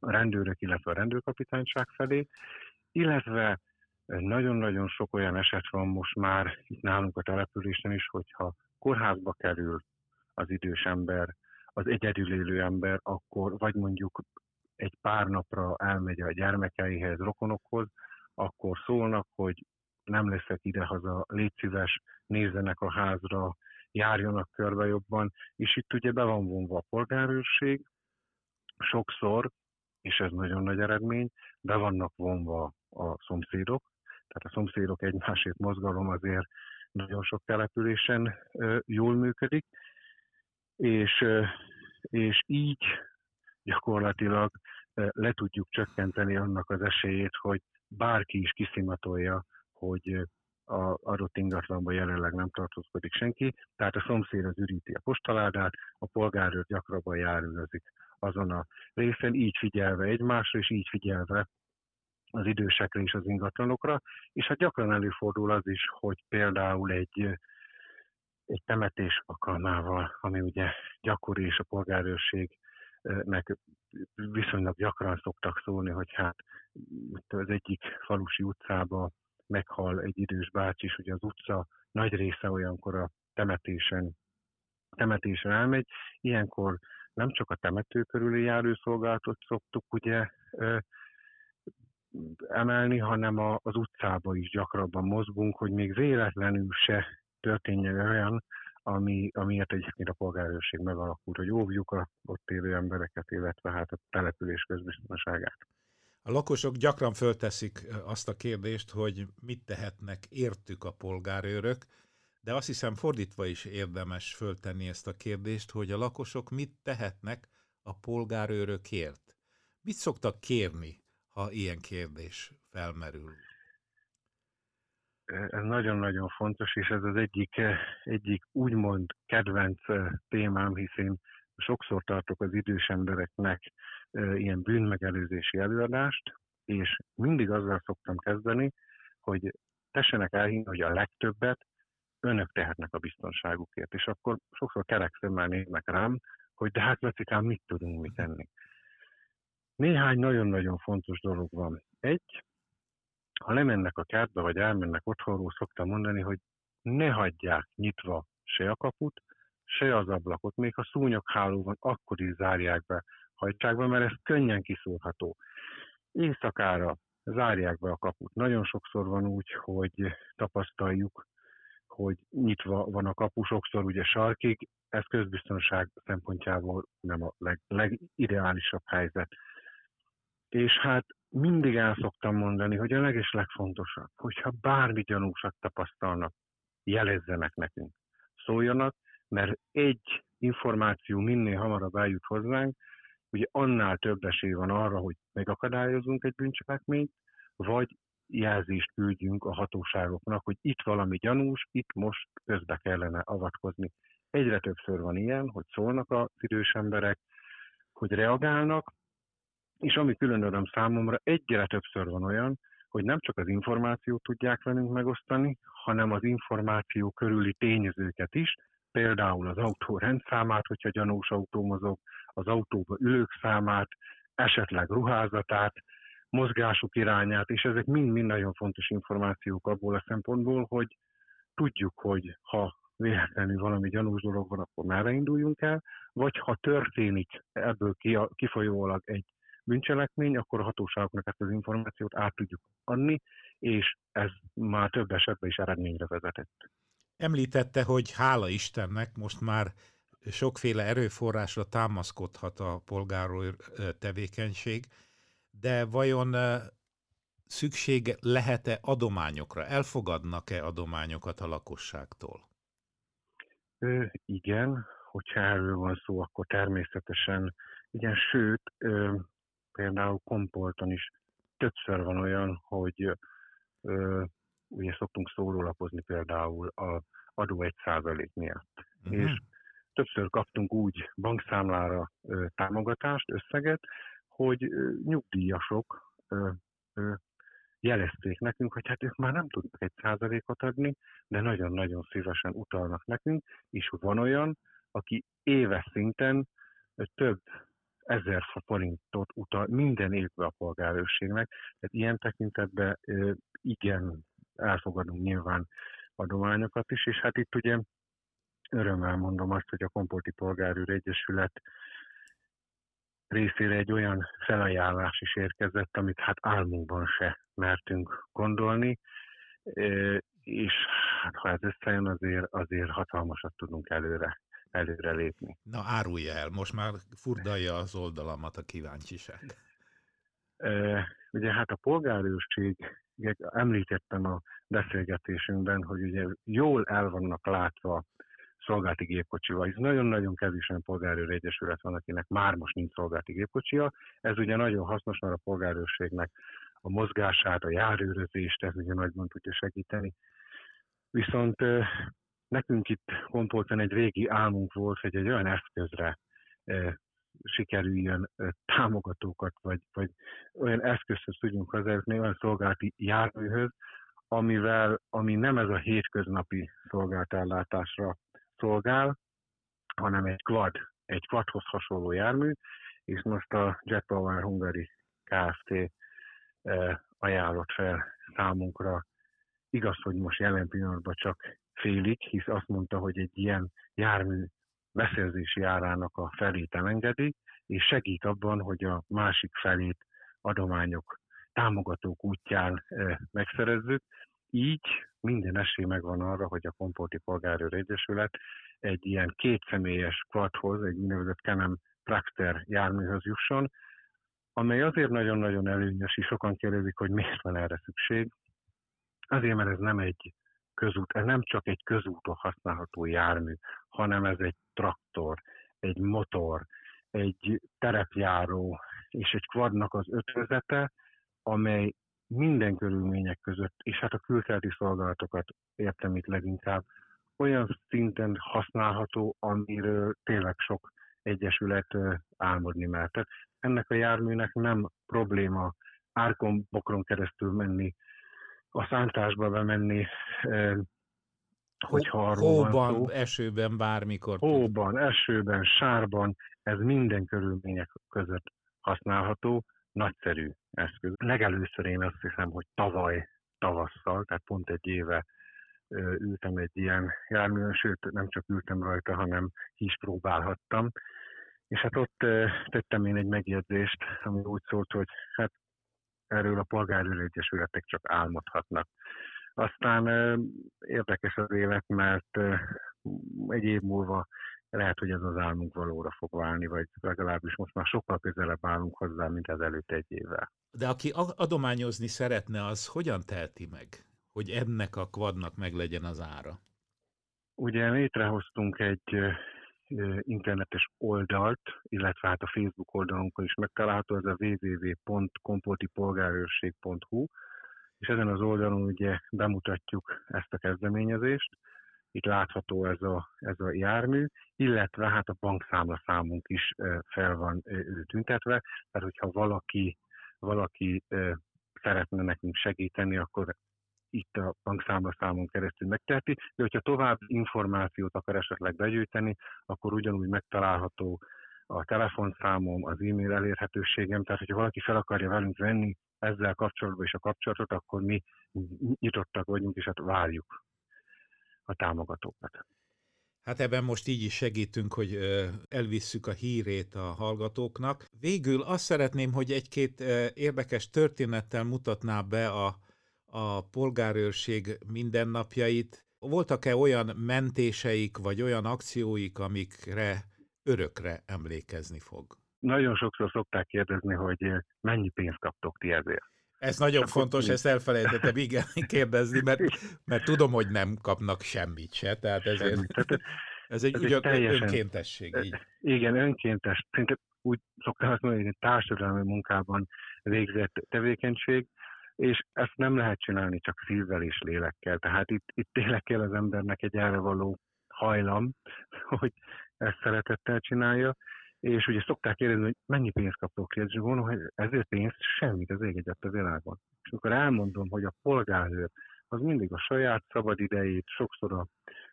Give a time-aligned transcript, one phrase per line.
[0.00, 2.26] rendőrök, illetve a rendőrkapitányság felé,
[2.92, 3.60] illetve
[4.06, 9.80] nagyon-nagyon sok olyan eset van most már itt nálunk a településen is, hogyha kórházba kerül
[10.34, 11.36] az idős ember,
[11.78, 14.20] az egyedül élő ember, akkor vagy mondjuk
[14.76, 17.88] egy pár napra elmegy a gyermekeihez, rokonokhoz,
[18.34, 19.64] akkor szólnak, hogy
[20.04, 23.56] nem leszek idehaza, légy szíves, nézzenek a házra,
[23.90, 27.82] járjanak körbe jobban, és itt ugye be van vonva a polgárőrség,
[28.78, 29.50] sokszor,
[30.00, 31.28] és ez nagyon nagy eredmény,
[31.60, 36.48] be vannak vonva a szomszédok, tehát a szomszédok egymásért mozgalom azért
[36.92, 38.34] nagyon sok településen
[38.86, 39.66] jól működik,
[40.78, 41.24] és,
[42.10, 42.84] és így
[43.62, 44.50] gyakorlatilag
[44.94, 50.28] le tudjuk csökkenteni annak az esélyét, hogy bárki is kiszimatolja, hogy
[50.64, 56.06] a adott ingatlanban jelenleg nem tartózkodik senki, tehát a szomszéd az üríti a postaládát, a
[56.06, 57.82] polgárőr gyakrabban járőrözik
[58.18, 61.48] azon a részen, így figyelve egymásra, és így figyelve
[62.30, 64.00] az idősekre és az ingatlanokra,
[64.32, 67.38] és hát gyakran előfordul az is, hogy például egy,
[68.48, 73.56] egy temetés alkalmával, ami ugye gyakori és a polgárőrségnek
[74.14, 76.36] viszonylag gyakran szoktak szólni, hogy hát
[77.28, 79.10] az egyik falusi utcába
[79.46, 84.16] meghal egy idős bácsi, és ugye az utca nagy része olyankor a temetésen,
[84.96, 85.88] temetésen elmegy.
[86.20, 86.78] Ilyenkor
[87.12, 90.28] nem csak a temető körüli járőszolgálatot szoktuk ugye
[92.48, 97.06] emelni, hanem az utcába is gyakrabban mozgunk, hogy még véletlenül se
[97.48, 98.44] történjen olyan,
[98.82, 103.98] ami, amiért egyébként a polgárőrség megalakult, hogy óvjuk a ott élő embereket, illetve hát a
[104.10, 105.58] település közbiztonságát.
[106.22, 111.86] A lakosok gyakran fölteszik azt a kérdést, hogy mit tehetnek értük a polgárőrök,
[112.40, 117.48] de azt hiszem fordítva is érdemes föltenni ezt a kérdést, hogy a lakosok mit tehetnek
[117.82, 119.36] a polgárőrökért.
[119.80, 121.06] Mit szoktak kérni
[121.38, 123.47] ha ilyen kérdés felmerül?
[125.28, 127.60] Ez nagyon-nagyon fontos, és ez az egyik,
[128.04, 129.80] egyik úgymond kedvenc
[130.28, 131.20] témám, hiszen
[131.56, 133.72] sokszor tartok az idős embereknek
[134.34, 136.32] ilyen bűnmegelőzési előadást,
[136.64, 138.72] és mindig azzal szoktam kezdeni,
[139.20, 139.52] hogy
[139.90, 141.66] tessenek elhinni, hogy a legtöbbet
[142.20, 143.94] önök tehetnek a biztonságukért.
[143.94, 146.18] És akkor sokszor kerek szemmel néznek rám,
[146.54, 148.48] hogy de hát Lacikám, mit tudunk mi tenni.
[149.74, 151.82] Néhány nagyon-nagyon fontos dolog van.
[152.00, 152.44] Egy,
[153.44, 156.38] ha lemennek a kertbe, vagy elmennek otthonról, szoktam mondani, hogy
[156.82, 159.22] ne hagyják nyitva se a kaput,
[159.64, 163.04] se az ablakot, még ha szúnyogháló van, akkor is zárják be,
[163.34, 165.36] hajtsák be, mert ez könnyen kiszúrható.
[166.12, 168.34] Éjszakára zárják be a kaput.
[168.34, 171.26] Nagyon sokszor van úgy, hogy tapasztaljuk,
[171.86, 178.82] hogy nyitva van a kapu, sokszor ugye sarkig, ez közbiztonság szempontjából nem a leg, legideálisabb
[178.84, 179.28] helyzet.
[180.48, 186.32] És hát mindig el szoktam mondani, hogy a leges legfontosabb, hogyha bármi gyanúsat tapasztalnak,
[186.84, 187.92] jelezzenek nekünk.
[188.44, 188.96] Szóljanak,
[189.28, 192.76] mert egy információ minél hamarabb eljut hozzánk,
[193.30, 197.12] ugye annál több esély van arra, hogy megakadályozunk egy bűncselekményt,
[197.56, 203.90] vagy jelzést küldjünk a hatóságoknak, hogy itt valami gyanús, itt most közbe kellene avatkozni.
[204.30, 207.18] Egyre többször van ilyen, hogy szólnak az idős emberek,
[207.92, 208.92] hogy reagálnak,
[209.78, 212.58] és ami külön öröm számomra, egyre többször van olyan,
[212.88, 218.54] hogy nem csak az információt tudják velünk megosztani, hanem az információ körüli tényezőket is,
[218.90, 223.88] például az autó rendszámát, hogyha gyanús autó mozog, az autóba ülők számát,
[224.34, 225.74] esetleg ruházatát,
[226.30, 230.96] mozgásuk irányát, és ezek mind-mind nagyon fontos információk abból a szempontból, hogy
[231.54, 235.82] tudjuk, hogy ha véletlenül valami gyanús dolog van, akkor merre induljunk el,
[236.12, 237.94] vagy ha történik ebből
[238.34, 239.24] kifolyólag egy
[239.68, 243.20] bűncselekmény, akkor a hatóságoknak ezt az információt át tudjuk adni,
[243.58, 246.70] és ez már több esetben is eredményre vezetett.
[247.16, 249.66] Említette, hogy hála Istennek most már
[250.30, 253.44] sokféle erőforrásra támaszkodhat a polgáról
[253.98, 254.84] tevékenység,
[255.50, 256.36] de vajon
[257.46, 259.64] szükség lehet-e adományokra?
[259.64, 262.48] Elfogadnak-e adományokat a lakosságtól?
[263.78, 267.54] Ö, igen, hogyha erről van szó, akkor természetesen
[267.90, 269.16] igen, sőt, ö,
[269.78, 271.10] például Kompolton is
[271.56, 273.18] többször van olyan, hogy
[273.80, 274.24] ö,
[274.68, 277.02] ugye szoktunk szórólapozni például a
[277.34, 278.84] adó egy százalék miatt.
[279.04, 279.22] Uh-huh.
[279.22, 279.40] És
[279.92, 283.80] többször kaptunk úgy bankszámlára ö, támogatást, összeget,
[284.28, 286.50] hogy ö, nyugdíjasok ö,
[286.94, 287.14] ö,
[287.80, 290.94] jelezték nekünk, hogy hát ők már nem tudnak egy százalékot adni,
[291.26, 294.58] de nagyon-nagyon szívesen utalnak nekünk, és van olyan,
[294.90, 296.48] aki éves szinten
[297.14, 297.40] több
[298.08, 301.48] ezer forintot utal minden évben a polgárőrségnek.
[301.48, 302.98] Tehát ilyen tekintetben
[303.62, 305.68] igen, elfogadunk nyilván
[306.14, 307.78] adományokat is, és hát itt ugye
[308.70, 311.62] örömmel mondom azt, hogy a Kompolti Polgárőr Egyesület
[313.28, 318.98] részére egy olyan felajánlás is érkezett, amit hát álmunkban se mertünk gondolni,
[320.42, 320.72] és
[321.22, 325.58] hát ha ez összejön, azért, azért hatalmasat tudunk előre előre lépni.
[325.62, 329.40] Na árulja el, most már furdalja az oldalamat a kíváncsiság.
[330.56, 332.76] E, ugye hát a polgárőrség,
[333.38, 338.04] említettem a beszélgetésünkben, hogy ugye jól el vannak látva
[338.66, 339.68] szolgálti gépkocsival.
[339.68, 343.92] Ez nagyon-nagyon kevés olyan polgárőr egyesület van, akinek már most nincs szolgálti gépkocsia.
[344.20, 346.30] Ez ugye nagyon hasznos, mert a polgárőrségnek
[346.80, 350.14] a mozgását, a járőrözést, ez ugye nagyban tudja segíteni.
[351.10, 351.56] Viszont
[352.48, 356.18] nekünk itt Kompolton egy régi álmunk volt, hogy egy olyan eszközre
[357.42, 358.30] sikerüljön
[358.64, 360.10] támogatókat, vagy, vagy
[360.54, 363.70] olyan eszközhöz tudjunk hozzájutni, olyan szolgálati járműhöz,
[364.28, 368.16] amivel, ami nem ez a hétköznapi szolgáltellátásra
[368.56, 369.18] szolgál,
[369.96, 372.52] hanem egy quad, egy quadhoz hasonló jármű,
[373.04, 374.90] és most a Jet Power Hungary
[375.24, 375.92] Kft.
[377.18, 379.06] Ajánlott fel számunkra.
[379.70, 384.44] Igaz, hogy most jelen pillanatban csak félig, hisz azt mondta, hogy egy ilyen jármű
[384.92, 387.34] beszerzési árának a felét elengedi,
[387.66, 390.06] és segít abban, hogy a másik felét
[390.40, 391.20] adományok,
[391.52, 392.84] támogatók útján
[393.30, 394.02] megszerezzük.
[394.50, 394.86] Így
[395.20, 398.38] minden esély megvan arra, hogy a Kompolti Polgárőr Egyesület
[398.80, 403.70] egy ilyen kétszemélyes quadhoz, egy úgynevezett Kenem Traktor járműhöz jusson,
[404.52, 408.30] amely azért nagyon-nagyon előnyös, és sokan kérdezik, hogy miért van erre szükség.
[409.28, 410.34] Azért, mert ez nem egy
[410.78, 413.54] közút, ez nem csak egy közúton használható jármű,
[413.88, 415.42] hanem ez egy traktor,
[415.78, 416.66] egy motor,
[417.10, 420.92] egy terepjáró és egy kvadnak az ötvözete,
[421.42, 421.92] amely
[422.26, 426.84] minden körülmények között, és hát a külkeleti szolgálatokat értem itt leginkább,
[427.36, 431.96] olyan szinten használható, amiről tényleg sok egyesület
[432.36, 433.12] álmodni mert.
[433.12, 433.28] Tehát
[433.60, 435.74] ennek a járműnek nem probléma
[436.12, 437.94] árkon, bokron keresztül menni,
[438.70, 440.06] a szántásba bemenni,
[441.86, 443.08] hogyha arról Hóban, van szó.
[443.08, 444.38] esőben, bármikor.
[444.38, 451.12] Hóban, esőben, sárban, ez minden körülmények között használható, nagyszerű eszköz.
[451.16, 453.28] Legelőször én azt hiszem, hogy tavaly
[453.58, 455.24] tavasszal, tehát pont egy éve
[456.18, 460.90] ültem egy ilyen járművön, sőt nem csak ültem rajta, hanem is próbálhattam.
[461.68, 462.16] És hát ott
[462.64, 465.52] tettem én egy megjegyzést, ami úgy szólt, hogy hát
[466.28, 468.88] erről a polgárőr egyesületek csak álmodhatnak.
[469.54, 470.06] Aztán
[470.78, 472.38] érdekes az élet, mert
[473.48, 474.26] egy év múlva
[474.70, 478.96] lehet, hogy ez az álmunk valóra fog válni, vagy legalábbis most már sokkal közelebb állunk
[478.96, 480.52] hozzá, mint az előtt egy évvel.
[480.70, 483.86] De aki adományozni szeretne, az hogyan teheti meg,
[484.32, 486.60] hogy ennek a kvadnak meg legyen az ára?
[487.54, 489.16] Ugye létrehoztunk egy
[490.20, 497.26] internetes oldalt, illetve hát a Facebook oldalunkon is megtalálható, ez a www.kompotipolgárőrség.hu,
[497.98, 501.56] és ezen az oldalon ugye bemutatjuk ezt a kezdeményezést,
[502.10, 506.74] itt látható ez a, ez a jármű, illetve hát a bankszámla számunk is
[507.06, 507.62] fel van
[508.06, 509.98] tüntetve, tehát hogyha valaki,
[510.38, 511.04] valaki
[511.82, 513.54] szeretne nekünk segíteni, akkor
[514.10, 520.28] itt a bankszámla számon keresztül megteheti, de hogyha tovább információt akar esetleg begyűjteni, akkor ugyanúgy
[520.28, 521.20] megtalálható
[521.66, 527.14] a telefonszámom, az e-mail elérhetőségem, tehát hogyha valaki fel akarja velünk venni ezzel kapcsolatban is
[527.14, 528.22] a kapcsolatot, akkor mi
[529.00, 530.64] nyitottak vagyunk, és hát várjuk
[531.64, 532.66] a támogatókat.
[533.42, 535.18] Hát ebben most így is segítünk, hogy
[535.68, 538.06] elvisszük a hírét a hallgatóknak.
[538.20, 540.00] Végül azt szeretném, hogy egy-két
[540.34, 542.78] érdekes történettel mutatná be a,
[543.30, 546.06] a polgárőrség mindennapjait.
[546.18, 550.14] Voltak-e olyan mentéseik, vagy olyan akcióik, amikre
[550.62, 552.24] örökre emlékezni fog?
[552.58, 556.30] Nagyon sokszor szokták kérdezni, hogy mennyi pénzt kaptok ti ezért.
[556.58, 557.52] Ez nagyon Akkor fontos, mi?
[557.52, 559.60] ezt elfelejtettem igen kérdezni, mert,
[560.04, 562.92] mert tudom, hogy nem kapnak semmit se, tehát ezért, semmit.
[562.92, 563.20] Tehát
[563.68, 565.36] ez egy, ez ugyan, teljesen, önkéntesség.
[565.42, 565.54] Így.
[565.80, 566.86] Igen, önkéntes.
[566.90, 569.88] Szinte úgy szoktam azt mondani, hogy társadalmi munkában
[570.22, 571.66] végzett tevékenység,
[572.18, 574.98] és ezt nem lehet csinálni csak szívvel és lélekkel.
[574.98, 578.52] Tehát itt, itt tényleg kell az embernek egy erre való hajlam,
[579.18, 579.32] hogy
[579.76, 581.14] ezt szeretettel csinálja,
[581.60, 585.70] és ugye szokták kérdezni, hogy mennyi pénzt kaptok ki, és gondolom, hogy ezért pénzt semmit
[585.70, 586.78] az ég a világon.
[587.02, 588.88] És akkor elmondom, hogy a polgárőr
[589.28, 591.66] az mindig a saját szabadidejét, sokszor a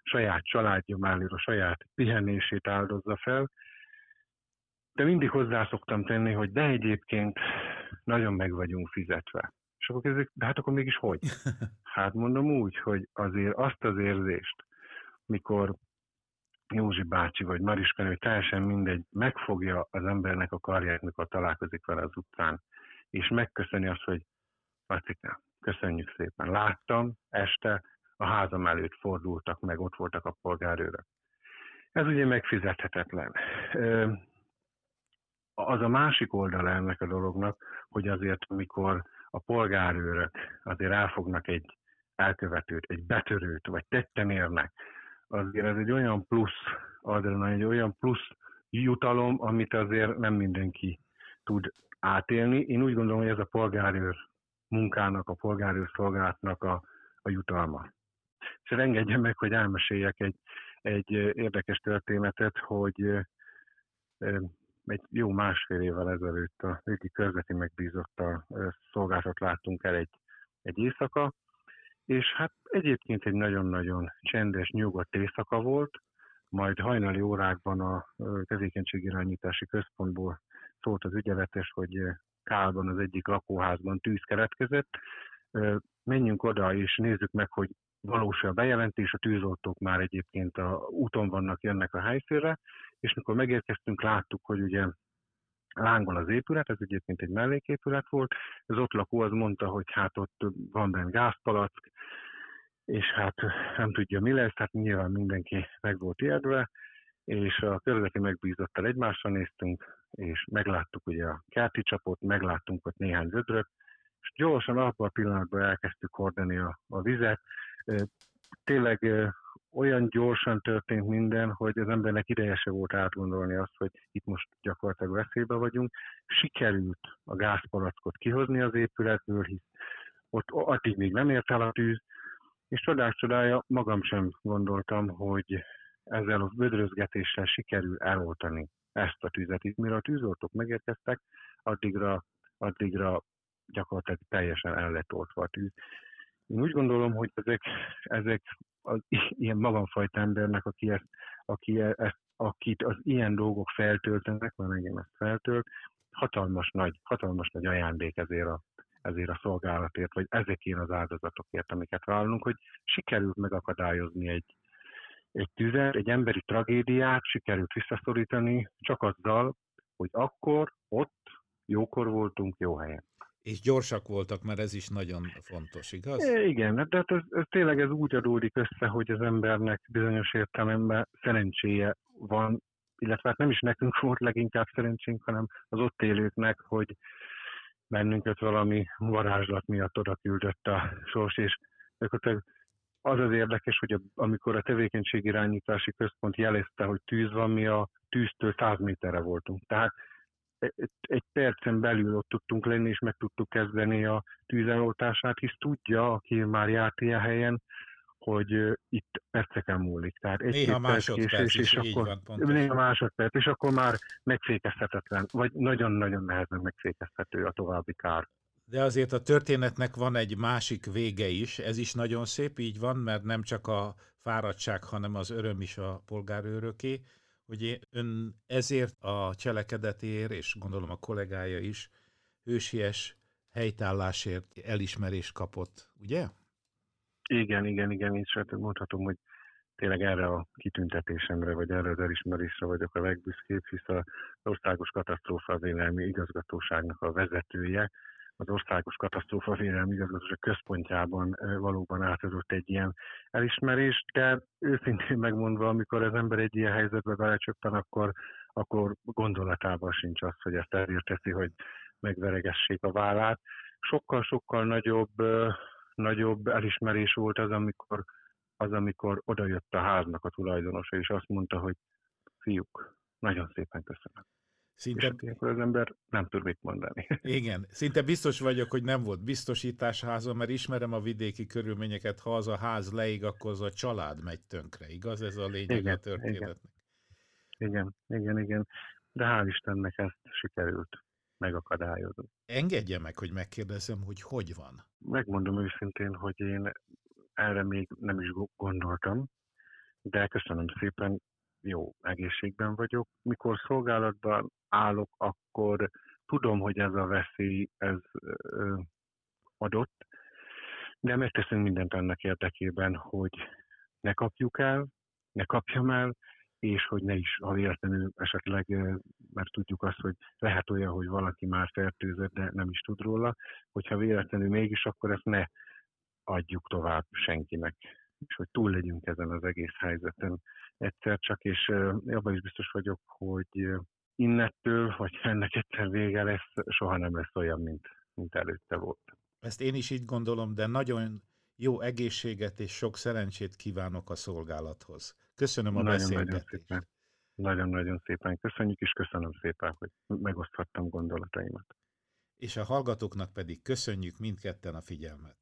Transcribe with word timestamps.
saját 0.03 0.43
családja 0.43 0.97
mellé, 0.97 1.25
a 1.27 1.37
saját 1.37 1.85
pihenését 1.95 2.67
áldozza 2.67 3.17
fel, 3.17 3.51
de 4.93 5.03
mindig 5.03 5.29
hozzá 5.29 5.67
szoktam 5.69 6.05
tenni, 6.05 6.31
hogy 6.31 6.51
de 6.51 6.63
egyébként 6.63 7.39
nagyon 8.03 8.33
meg 8.33 8.51
vagyunk 8.51 8.87
fizetve. 8.87 9.53
És 9.85 9.91
akkor 9.91 10.01
kezdik, 10.01 10.31
de 10.33 10.45
hát 10.45 10.57
akkor 10.57 10.73
mégis 10.73 10.97
hogy? 10.97 11.19
Hát 11.95 12.13
mondom 12.13 12.45
úgy, 12.45 12.77
hogy 12.77 13.09
azért 13.13 13.55
azt 13.55 13.83
az 13.83 13.97
érzést, 13.97 14.65
mikor 15.25 15.75
Józsi 16.73 17.03
bácsi 17.03 17.43
vagy 17.43 17.61
Mariska, 17.61 18.05
hogy 18.05 18.19
teljesen 18.19 18.61
mindegy, 18.61 19.03
megfogja 19.11 19.87
az 19.91 20.05
embernek 20.05 20.51
a 20.51 20.59
karját, 20.59 21.01
mikor 21.01 21.27
találkozik 21.27 21.85
vele 21.85 22.01
az 22.01 22.17
utcán, 22.17 22.61
és 23.09 23.27
megköszöni 23.27 23.87
azt, 23.87 24.03
hogy 24.03 24.25
Pacika, 24.87 25.41
köszönjük 25.61 26.13
szépen. 26.17 26.51
Láttam, 26.51 27.13
este 27.29 27.83
a 28.17 28.25
házam 28.25 28.67
előtt 28.67 28.95
fordultak 28.99 29.59
meg, 29.59 29.79
ott 29.79 29.95
voltak 29.95 30.25
a 30.25 30.37
polgárőrök. 30.41 31.05
Ez 31.91 32.05
ugye 32.05 32.25
megfizethetetlen. 32.25 33.35
Az 35.53 35.81
a 35.81 35.87
másik 35.87 36.33
oldal 36.33 36.69
ennek 36.69 37.01
a 37.01 37.07
dolognak, 37.07 37.85
hogy 37.89 38.07
azért, 38.07 38.49
mikor 38.49 39.13
a 39.35 39.39
polgárőrök 39.39 40.37
azért 40.63 40.91
elfognak 40.91 41.47
egy 41.47 41.77
elkövetőt, 42.15 42.85
egy 42.87 43.03
betörőt, 43.03 43.67
vagy 43.67 43.85
tetten 43.87 44.29
érnek, 44.29 44.73
azért 45.27 45.65
ez 45.65 45.77
egy 45.77 45.91
olyan 45.91 46.27
plusz 46.27 46.59
adrenalin, 47.01 47.53
egy 47.53 47.63
olyan 47.63 47.97
plusz 47.99 48.27
jutalom, 48.69 49.41
amit 49.41 49.73
azért 49.73 50.17
nem 50.17 50.33
mindenki 50.33 50.99
tud 51.43 51.73
átélni. 51.99 52.59
Én 52.59 52.83
úgy 52.83 52.93
gondolom, 52.93 53.21
hogy 53.21 53.29
ez 53.29 53.39
a 53.39 53.45
polgárőr 53.45 54.15
munkának, 54.67 55.29
a 55.29 55.33
polgárőr 55.33 55.89
szolgálatnak 55.95 56.63
a, 56.63 56.83
a 57.21 57.29
jutalma. 57.29 57.87
És 58.63 58.71
engedjen 58.71 59.19
meg, 59.19 59.37
hogy 59.37 59.51
elmeséljek 59.51 60.19
egy, 60.19 60.35
egy 60.81 61.11
érdekes 61.11 61.77
történetet, 61.77 62.57
hogy 62.57 63.25
egy 64.85 65.01
jó 65.09 65.29
másfél 65.29 65.81
évvel 65.81 66.09
ezelőtt 66.09 66.61
a 66.61 66.81
régi 66.83 67.09
körzeti 67.09 67.53
megbízottal 67.53 68.47
szolgáltat 68.91 69.39
láttunk 69.39 69.83
el 69.83 69.95
egy, 69.95 70.19
egy 70.61 70.77
éjszaka, 70.77 71.33
és 72.05 72.33
hát 72.33 72.53
egyébként 72.63 73.25
egy 73.25 73.33
nagyon-nagyon 73.33 74.11
csendes, 74.21 74.69
nyugodt 74.69 75.15
éjszaka 75.15 75.61
volt, 75.61 76.01
majd 76.49 76.79
hajnali 76.79 77.21
órákban 77.21 77.81
a 77.81 78.05
tevékenységirányítási 78.43 79.65
központból 79.65 80.41
szólt 80.81 81.03
az 81.03 81.13
ügyeletes, 81.13 81.71
hogy 81.71 82.01
Kálban 82.43 82.87
az 82.87 82.97
egyik 82.97 83.27
lakóházban 83.27 83.99
tűz 83.99 84.23
keletkezett. 84.23 84.89
Menjünk 86.03 86.43
oda 86.43 86.73
és 86.73 86.95
nézzük 86.95 87.31
meg, 87.31 87.51
hogy 87.51 87.69
valós 88.05 88.43
a 88.43 88.51
bejelentés, 88.51 89.13
a 89.13 89.17
tűzoltók 89.17 89.79
már 89.79 89.99
egyébként 89.99 90.57
a 90.57 90.87
úton 90.89 91.29
vannak, 91.29 91.63
jönnek 91.63 91.93
a 91.93 92.01
helyszínre, 92.01 92.59
és 92.99 93.13
mikor 93.13 93.35
megérkeztünk, 93.35 94.01
láttuk, 94.01 94.45
hogy 94.45 94.61
ugye 94.61 94.85
lángol 95.75 96.15
az 96.17 96.29
épület, 96.29 96.69
ez 96.69 96.77
egyébként 96.79 97.21
egy 97.21 97.29
melléképület 97.29 98.09
volt, 98.09 98.33
az 98.65 98.77
ott 98.77 98.93
lakó 98.93 99.19
az 99.19 99.31
mondta, 99.31 99.67
hogy 99.67 99.85
hát 99.91 100.17
ott 100.17 100.45
van 100.71 100.91
benne 100.91 101.09
gázpalack, 101.09 101.91
és 102.85 103.05
hát 103.05 103.35
nem 103.77 103.93
tudja 103.93 104.19
mi 104.19 104.31
lesz, 104.31 104.55
hát 104.55 104.71
nyilván 104.71 105.11
mindenki 105.11 105.65
meg 105.81 105.99
volt 105.99 106.21
ijedve, 106.21 106.69
és 107.23 107.59
a 107.59 107.79
körzeti 107.79 108.19
megbízottal 108.19 108.85
egymásra 108.85 109.29
néztünk, 109.29 109.83
és 110.11 110.45
megláttuk 110.51 111.07
ugye 111.07 111.25
a 111.25 111.43
kerti 111.47 111.81
csapot, 111.81 112.21
megláttunk 112.21 112.87
ott 112.87 112.97
néhány 112.97 113.29
zödröt, 113.29 113.67
és 114.21 114.31
gyorsan 114.35 114.77
abban 114.77 115.07
a 115.07 115.11
pillanatban 115.13 115.61
elkezdtük 115.61 116.13
hordani 116.15 116.57
a, 116.57 116.79
a 116.87 117.01
vizet. 117.01 117.41
Tényleg 118.63 119.29
olyan 119.71 120.09
gyorsan 120.09 120.61
történt 120.61 121.07
minden, 121.07 121.51
hogy 121.51 121.79
az 121.79 121.89
embernek 121.89 122.29
ideje 122.29 122.55
se 122.55 122.71
volt 122.71 122.93
átgondolni 122.93 123.55
azt, 123.55 123.75
hogy 123.77 123.91
itt 124.11 124.25
most 124.25 124.47
gyakorlatilag 124.61 125.13
veszélybe 125.13 125.55
vagyunk. 125.55 125.91
Sikerült 126.25 126.99
a 127.23 127.35
gázpalackot 127.35 128.17
kihozni 128.17 128.61
az 128.61 128.73
épületből, 128.73 129.43
hisz 129.43 129.63
ott 130.29 130.49
addig 130.49 130.97
még 130.97 131.13
nem 131.13 131.29
ért 131.29 131.51
el 131.51 131.61
a 131.61 131.71
tűz, 131.71 132.01
és 132.67 132.81
csodás 132.81 133.15
csodája, 133.15 133.63
magam 133.67 134.03
sem 134.03 134.31
gondoltam, 134.41 135.07
hogy 135.07 135.63
ezzel 136.03 136.41
a 136.41 136.51
vödrözgetéssel 136.55 137.45
sikerül 137.45 137.97
eloltani 137.97 138.67
ezt 138.91 139.23
a 139.23 139.29
tüzet. 139.29 139.63
Itt 139.63 139.77
mire 139.77 139.95
a 139.95 140.01
tűzoltók 140.01 140.51
megérkeztek, 140.51 141.21
addigra, 141.63 142.25
addigra 142.57 143.23
gyakorlatilag 143.65 144.19
teljesen 144.29 144.77
el 144.77 144.91
lett 144.91 145.13
oltva 145.13 145.41
a 145.41 145.47
tűz. 145.47 145.71
Én 146.47 146.61
úgy 146.61 146.71
gondolom, 146.71 147.13
hogy 147.13 147.31
ezek, 147.33 147.61
ezek 148.03 148.57
az 148.81 148.99
ilyen 149.29 149.57
magamfajta 149.57 150.19
embernek, 150.19 150.65
aki 150.65 150.89
ezt, 150.89 151.07
aki 151.45 151.81
e, 151.81 151.93
ezt, 151.97 152.19
akit 152.35 152.83
az 152.83 152.97
ilyen 153.01 153.35
dolgok 153.35 153.69
feltöltenek, 153.69 154.55
mert 154.55 154.71
engem 154.71 154.97
ezt 154.97 155.15
feltölt, 155.15 155.67
hatalmas 156.11 156.69
nagy, 156.71 156.99
hatalmas 157.03 157.49
nagy 157.49 157.65
ajándék 157.65 158.17
ezért 158.17 158.47
a, 158.47 158.61
ezért 159.01 159.29
a 159.29 159.39
szolgálatért, 159.41 160.13
vagy 160.13 160.25
ezekért 160.29 160.79
az 160.79 160.91
áldozatokért, 160.91 161.71
amiket 161.71 162.05
vállalunk, 162.05 162.43
hogy 162.43 162.55
sikerült 162.83 163.35
megakadályozni 163.35 164.27
egy, 164.27 164.55
egy 165.31 165.49
tüzet, 165.53 165.95
egy 165.95 166.09
emberi 166.09 166.41
tragédiát, 166.41 167.23
sikerült 167.23 167.73
visszaszorítani, 167.73 168.69
csak 168.79 169.03
azzal, 169.03 169.55
hogy 169.95 170.09
akkor, 170.11 170.73
ott, 170.89 171.43
jókor 171.65 172.09
voltunk, 172.09 172.55
jó 172.57 172.77
helyen. 172.77 173.03
És 173.51 173.61
gyorsak 173.61 174.07
voltak, 174.07 174.43
mert 174.43 174.59
ez 174.59 174.73
is 174.73 174.87
nagyon 174.87 175.23
fontos, 175.41 175.91
igaz? 175.91 176.23
É, 176.23 176.47
igen, 176.47 176.75
de 176.75 176.97
hát 176.97 177.11
ez, 177.11 177.21
ez 177.29 177.43
tényleg 177.49 177.79
ez 177.79 177.89
úgy 177.89 178.15
adódik 178.15 178.57
össze, 178.57 178.87
hogy 178.87 179.11
az 179.11 179.21
embernek 179.21 179.81
bizonyos 179.89 180.33
értelemben 180.33 181.07
szerencséje 181.21 181.95
van, 182.19 182.61
illetve 182.97 183.29
hát 183.29 183.37
nem 183.37 183.49
is 183.49 183.59
nekünk 183.59 183.99
volt 183.99 184.19
leginkább 184.19 184.67
szerencsénk, 184.73 185.23
hanem 185.23 185.47
az 185.69 185.79
ott 185.79 186.01
élőknek, 186.01 186.59
hogy 186.59 186.95
bennünket 187.87 188.39
valami 188.39 188.85
varázslat 188.97 189.65
miatt 189.65 189.97
oda 189.97 190.15
küldött 190.15 190.67
a 190.67 190.93
sors, 191.05 191.37
és 191.37 191.57
az 193.01 193.19
az 193.19 193.31
érdekes, 193.31 193.77
hogy 193.77 193.93
a, 193.93 193.99
amikor 194.15 194.55
a 194.55 194.61
tevékenységirányítási 194.61 195.91
központ 195.91 196.35
jelezte, 196.35 196.83
hogy 196.83 197.01
tűz 197.05 197.31
van, 197.31 197.49
mi 197.49 197.65
a 197.65 197.89
tűztől 198.09 198.55
100 198.57 198.79
méterre 198.79 199.19
voltunk. 199.19 199.65
Tehát 199.67 199.93
egy 200.99 201.23
percen 201.31 201.79
belül 201.79 202.15
ott 202.15 202.29
tudtunk 202.29 202.65
lenni, 202.65 202.89
és 202.89 202.99
meg 202.99 203.15
tudtuk 203.19 203.49
kezdeni 203.49 204.05
a 204.05 204.23
tűzeloltását, 204.45 205.39
hisz 205.39 205.55
tudja, 205.59 206.13
aki 206.13 206.35
már 206.35 206.69
járt 206.69 207.01
ilyen 207.01 207.19
helyen, 207.19 207.61
hogy 208.17 208.77
itt 208.89 209.21
perceken 209.29 209.79
múlik. 209.79 210.17
Tehát 210.17 210.41
egy 210.41 210.53
néha 210.53 210.79
másodperc 210.79 211.55
és, 211.55 211.55
és 211.55 211.73
akkor, 211.73 212.05
van, 212.05 212.21
pontosan. 212.23 212.55
Néha 212.55 212.73
másodperc, 212.73 213.35
és 213.35 213.45
akkor 213.45 213.73
már 213.73 213.95
megfékezhetetlen, 214.23 215.25
vagy 215.31 215.51
nagyon-nagyon 215.53 216.23
nehezen 216.23 216.59
megfékezhető 216.59 217.45
a 217.45 217.51
további 217.51 217.93
kár. 217.93 218.27
De 218.65 218.81
azért 218.81 219.11
a 219.11 219.21
történetnek 219.21 219.95
van 219.95 220.15
egy 220.15 220.37
másik 220.37 220.85
vége 220.91 221.27
is, 221.27 221.59
ez 221.59 221.77
is 221.77 221.93
nagyon 221.93 222.25
szép, 222.25 222.59
így 222.59 222.79
van, 222.79 222.97
mert 222.97 223.23
nem 223.23 223.41
csak 223.41 223.67
a 223.67 223.95
fáradtság, 224.21 224.83
hanem 224.83 225.15
az 225.15 225.29
öröm 225.29 225.61
is 225.61 225.77
a 225.77 226.01
polgárőröké 226.05 227.01
hogy 227.45 227.79
ön 227.91 228.35
ezért 228.47 228.95
a 228.99 229.33
cselekedetért, 229.35 230.31
és 230.31 230.55
gondolom 230.59 230.89
a 230.89 230.95
kollégája 230.95 231.59
is, 231.59 231.89
hősies 232.43 233.17
helytállásért 233.51 234.57
elismerést 234.57 235.33
kapott, 235.33 235.89
ugye? 235.99 236.27
Igen, 237.29 237.65
igen, 237.65 237.91
igen, 237.91 238.15
és 238.15 238.33
hát 238.33 238.51
mondhatom, 238.51 239.03
hogy 239.03 239.17
tényleg 239.75 240.01
erre 240.01 240.25
a 240.25 240.47
kitüntetésemre, 240.53 241.53
vagy 241.53 241.71
erre 241.71 241.89
az 241.89 241.99
elismerésre 241.99 242.65
vagyok 242.65 242.95
a 242.95 242.99
legbüszkébb, 242.99 243.65
hisz 243.69 243.87
az 243.87 244.03
Országos 244.43 244.89
Katasztrófa 244.89 245.57
Vélelmi 245.57 246.05
Igazgatóságnak 246.05 247.01
a 247.01 247.11
vezetője, 247.11 247.91
az 248.37 248.49
Országos 248.49 248.95
Katasztrófa 248.95 249.55
Védelmi 249.55 249.93
Igazgatóság 249.93 250.39
központjában 250.39 251.35
valóban 251.59 252.01
átadott 252.01 252.51
egy 252.51 252.69
ilyen 252.69 252.95
elismerést, 253.31 254.11
de 254.13 254.41
őszintén 254.59 255.17
megmondva, 255.17 255.67
amikor 255.67 256.03
az 256.03 256.13
ember 256.13 256.39
egy 256.39 256.55
ilyen 256.55 256.71
helyzetbe 256.71 257.15
belecsöppen, 257.15 257.73
akkor, 257.73 258.11
akkor 258.53 258.95
gondolatában 259.03 259.91
sincs 259.91 260.21
az, 260.21 260.41
hogy 260.41 260.55
ezt 260.55 260.73
ezért 260.73 261.05
teszi, 261.05 261.31
hogy 261.31 261.51
megveregessék 261.99 262.83
a 262.83 262.91
vállát. 262.91 263.39
Sokkal-sokkal 263.79 264.65
nagyobb, 264.65 265.13
nagyobb 265.95 266.47
elismerés 266.47 267.13
volt 267.13 267.37
az, 267.37 267.51
amikor, 267.51 268.03
az, 268.57 268.71
amikor 268.71 269.21
odajött 269.25 269.73
a 269.73 269.77
háznak 269.77 270.25
a 270.25 270.29
tulajdonosa, 270.29 270.97
és 270.97 271.09
azt 271.09 271.27
mondta, 271.27 271.59
hogy 271.59 271.75
fiúk, 272.37 272.95
nagyon 273.19 273.51
szépen 273.53 273.83
köszönöm. 273.83 274.23
Szinte... 274.75 275.07
És 275.07 275.13
ilyenkor 275.19 275.49
az 275.49 275.59
ember 275.59 275.95
nem 276.09 276.27
tud 276.27 276.43
mit 276.43 276.57
mondani. 276.61 277.07
Igen, 277.21 277.65
szinte 277.69 278.01
biztos 278.01 278.39
vagyok, 278.39 278.71
hogy 278.71 278.83
nem 278.83 279.03
volt 279.03 279.23
biztosítás 279.23 280.01
házon, 280.01 280.35
mert 280.35 280.49
ismerem 280.49 280.93
a 280.93 280.99
vidéki 280.99 281.45
körülményeket, 281.45 282.19
ha 282.19 282.35
az 282.35 282.47
a 282.47 282.57
ház 282.57 282.91
leig, 282.91 283.23
akkor 283.23 283.51
az 283.51 283.61
a 283.61 283.71
család 283.71 284.23
megy 284.23 284.41
tönkre, 284.41 284.87
igaz? 284.87 285.21
Ez 285.21 285.37
a 285.37 285.47
lényeg 285.47 285.77
igen, 285.77 285.95
a 285.95 285.97
történetnek. 285.97 286.57
Igen. 287.57 287.95
igen, 288.07 288.19
igen, 288.19 288.39
igen. 288.39 288.67
De 289.11 289.25
hál' 289.25 289.47
Istennek 289.47 289.97
ezt 289.97 290.19
sikerült 290.23 291.03
megakadályozni. 291.37 292.25
Engedje 292.45 292.99
meg, 292.99 293.17
hogy 293.17 293.31
megkérdezem, 293.31 294.01
hogy 294.01 294.21
hogy 294.21 294.55
van? 294.55 294.85
Megmondom 294.97 295.59
őszintén, 295.59 296.15
hogy 296.15 296.39
én 296.39 296.71
erre 297.33 297.63
még 297.63 297.89
nem 297.99 298.19
is 298.19 298.31
gondoltam, 298.55 299.25
de 300.01 300.27
köszönöm 300.27 300.65
szépen, 300.79 301.21
jó 301.65 301.93
egészségben 302.01 302.75
vagyok. 302.75 303.07
Mikor 303.21 303.57
szolgálatban 303.67 304.51
állok, 304.69 305.09
akkor 305.17 305.89
tudom, 306.25 306.59
hogy 306.59 306.79
ez 306.79 306.93
a 306.93 307.05
veszély 307.05 307.69
ez 307.77 307.99
adott, 309.57 310.05
de 310.99 311.15
megteszünk 311.15 311.63
mindent 311.63 311.93
annak 311.93 312.23
érdekében, 312.23 312.95
hogy 312.95 313.31
ne 313.99 314.13
kapjuk 314.13 314.59
el, 314.59 314.87
ne 315.31 315.43
kapjam 315.43 315.89
el, 315.89 316.15
és 316.59 316.87
hogy 316.87 317.03
ne 317.03 317.15
is, 317.15 317.37
ha 317.41 317.53
véletlenül 317.53 318.11
esetleg, 318.15 318.65
mert 319.33 319.51
tudjuk 319.51 319.83
azt, 319.83 319.99
hogy 319.99 320.15
lehet 320.37 320.69
olyan, 320.69 320.91
hogy 320.91 321.07
valaki 321.07 321.45
már 321.45 321.69
fertőzött, 321.73 322.33
de 322.33 322.49
nem 322.53 322.69
is 322.69 322.79
tud 322.79 322.99
róla, 322.99 323.35
hogyha 323.71 323.97
véletlenül 323.97 324.49
mégis, 324.49 324.85
akkor 324.85 325.11
ezt 325.11 325.23
ne 325.23 325.45
adjuk 326.23 326.67
tovább 326.67 327.05
senkinek, 327.11 327.75
és 328.27 328.35
hogy 328.35 328.47
túl 328.51 328.71
legyünk 328.71 329.05
ezen 329.07 329.31
az 329.31 329.43
egész 329.43 329.75
helyzeten 329.77 330.41
egyszer 330.77 331.19
csak, 331.19 331.43
és 331.43 331.67
abban 332.05 332.33
is 332.33 332.41
biztos 332.41 332.71
vagyok, 332.71 332.99
hogy 333.05 333.67
innettől, 334.15 334.95
vagy 334.97 335.11
ennek 335.23 335.55
egyszer 335.55 335.89
vége 335.89 336.23
lesz, 336.23 336.51
soha 336.67 336.97
nem 336.97 337.15
lesz 337.15 337.35
olyan, 337.35 337.61
mint, 337.61 337.87
mint 338.13 338.35
előtte 338.35 338.75
volt. 338.75 339.17
Ezt 339.39 339.61
én 339.61 339.75
is 339.75 339.89
így 339.89 340.05
gondolom, 340.05 340.55
de 340.55 340.67
nagyon 340.67 341.21
jó 341.55 341.81
egészséget 341.81 342.59
és 342.59 342.71
sok 342.71 342.97
szerencsét 342.97 343.55
kívánok 343.55 344.09
a 344.09 344.15
szolgálathoz. 344.15 345.15
Köszönöm 345.35 345.75
a 345.75 345.81
nagyon, 345.81 345.97
beszélgetést. 345.97 346.31
Nagyon 346.31 346.65
szépen. 346.67 346.87
Nagyon-nagyon 347.35 348.01
szépen 348.05 348.37
köszönjük, 348.37 348.79
és 348.79 348.91
köszönöm 348.91 349.31
szépen, 349.41 349.75
hogy 349.77 349.89
megoszthattam 350.07 350.89
gondolataimat. 350.89 351.65
És 352.35 352.57
a 352.57 352.63
hallgatóknak 352.63 353.33
pedig 353.33 353.61
köszönjük 353.61 354.17
mindketten 354.17 354.75
a 354.75 354.81
figyelmet. 354.81 355.37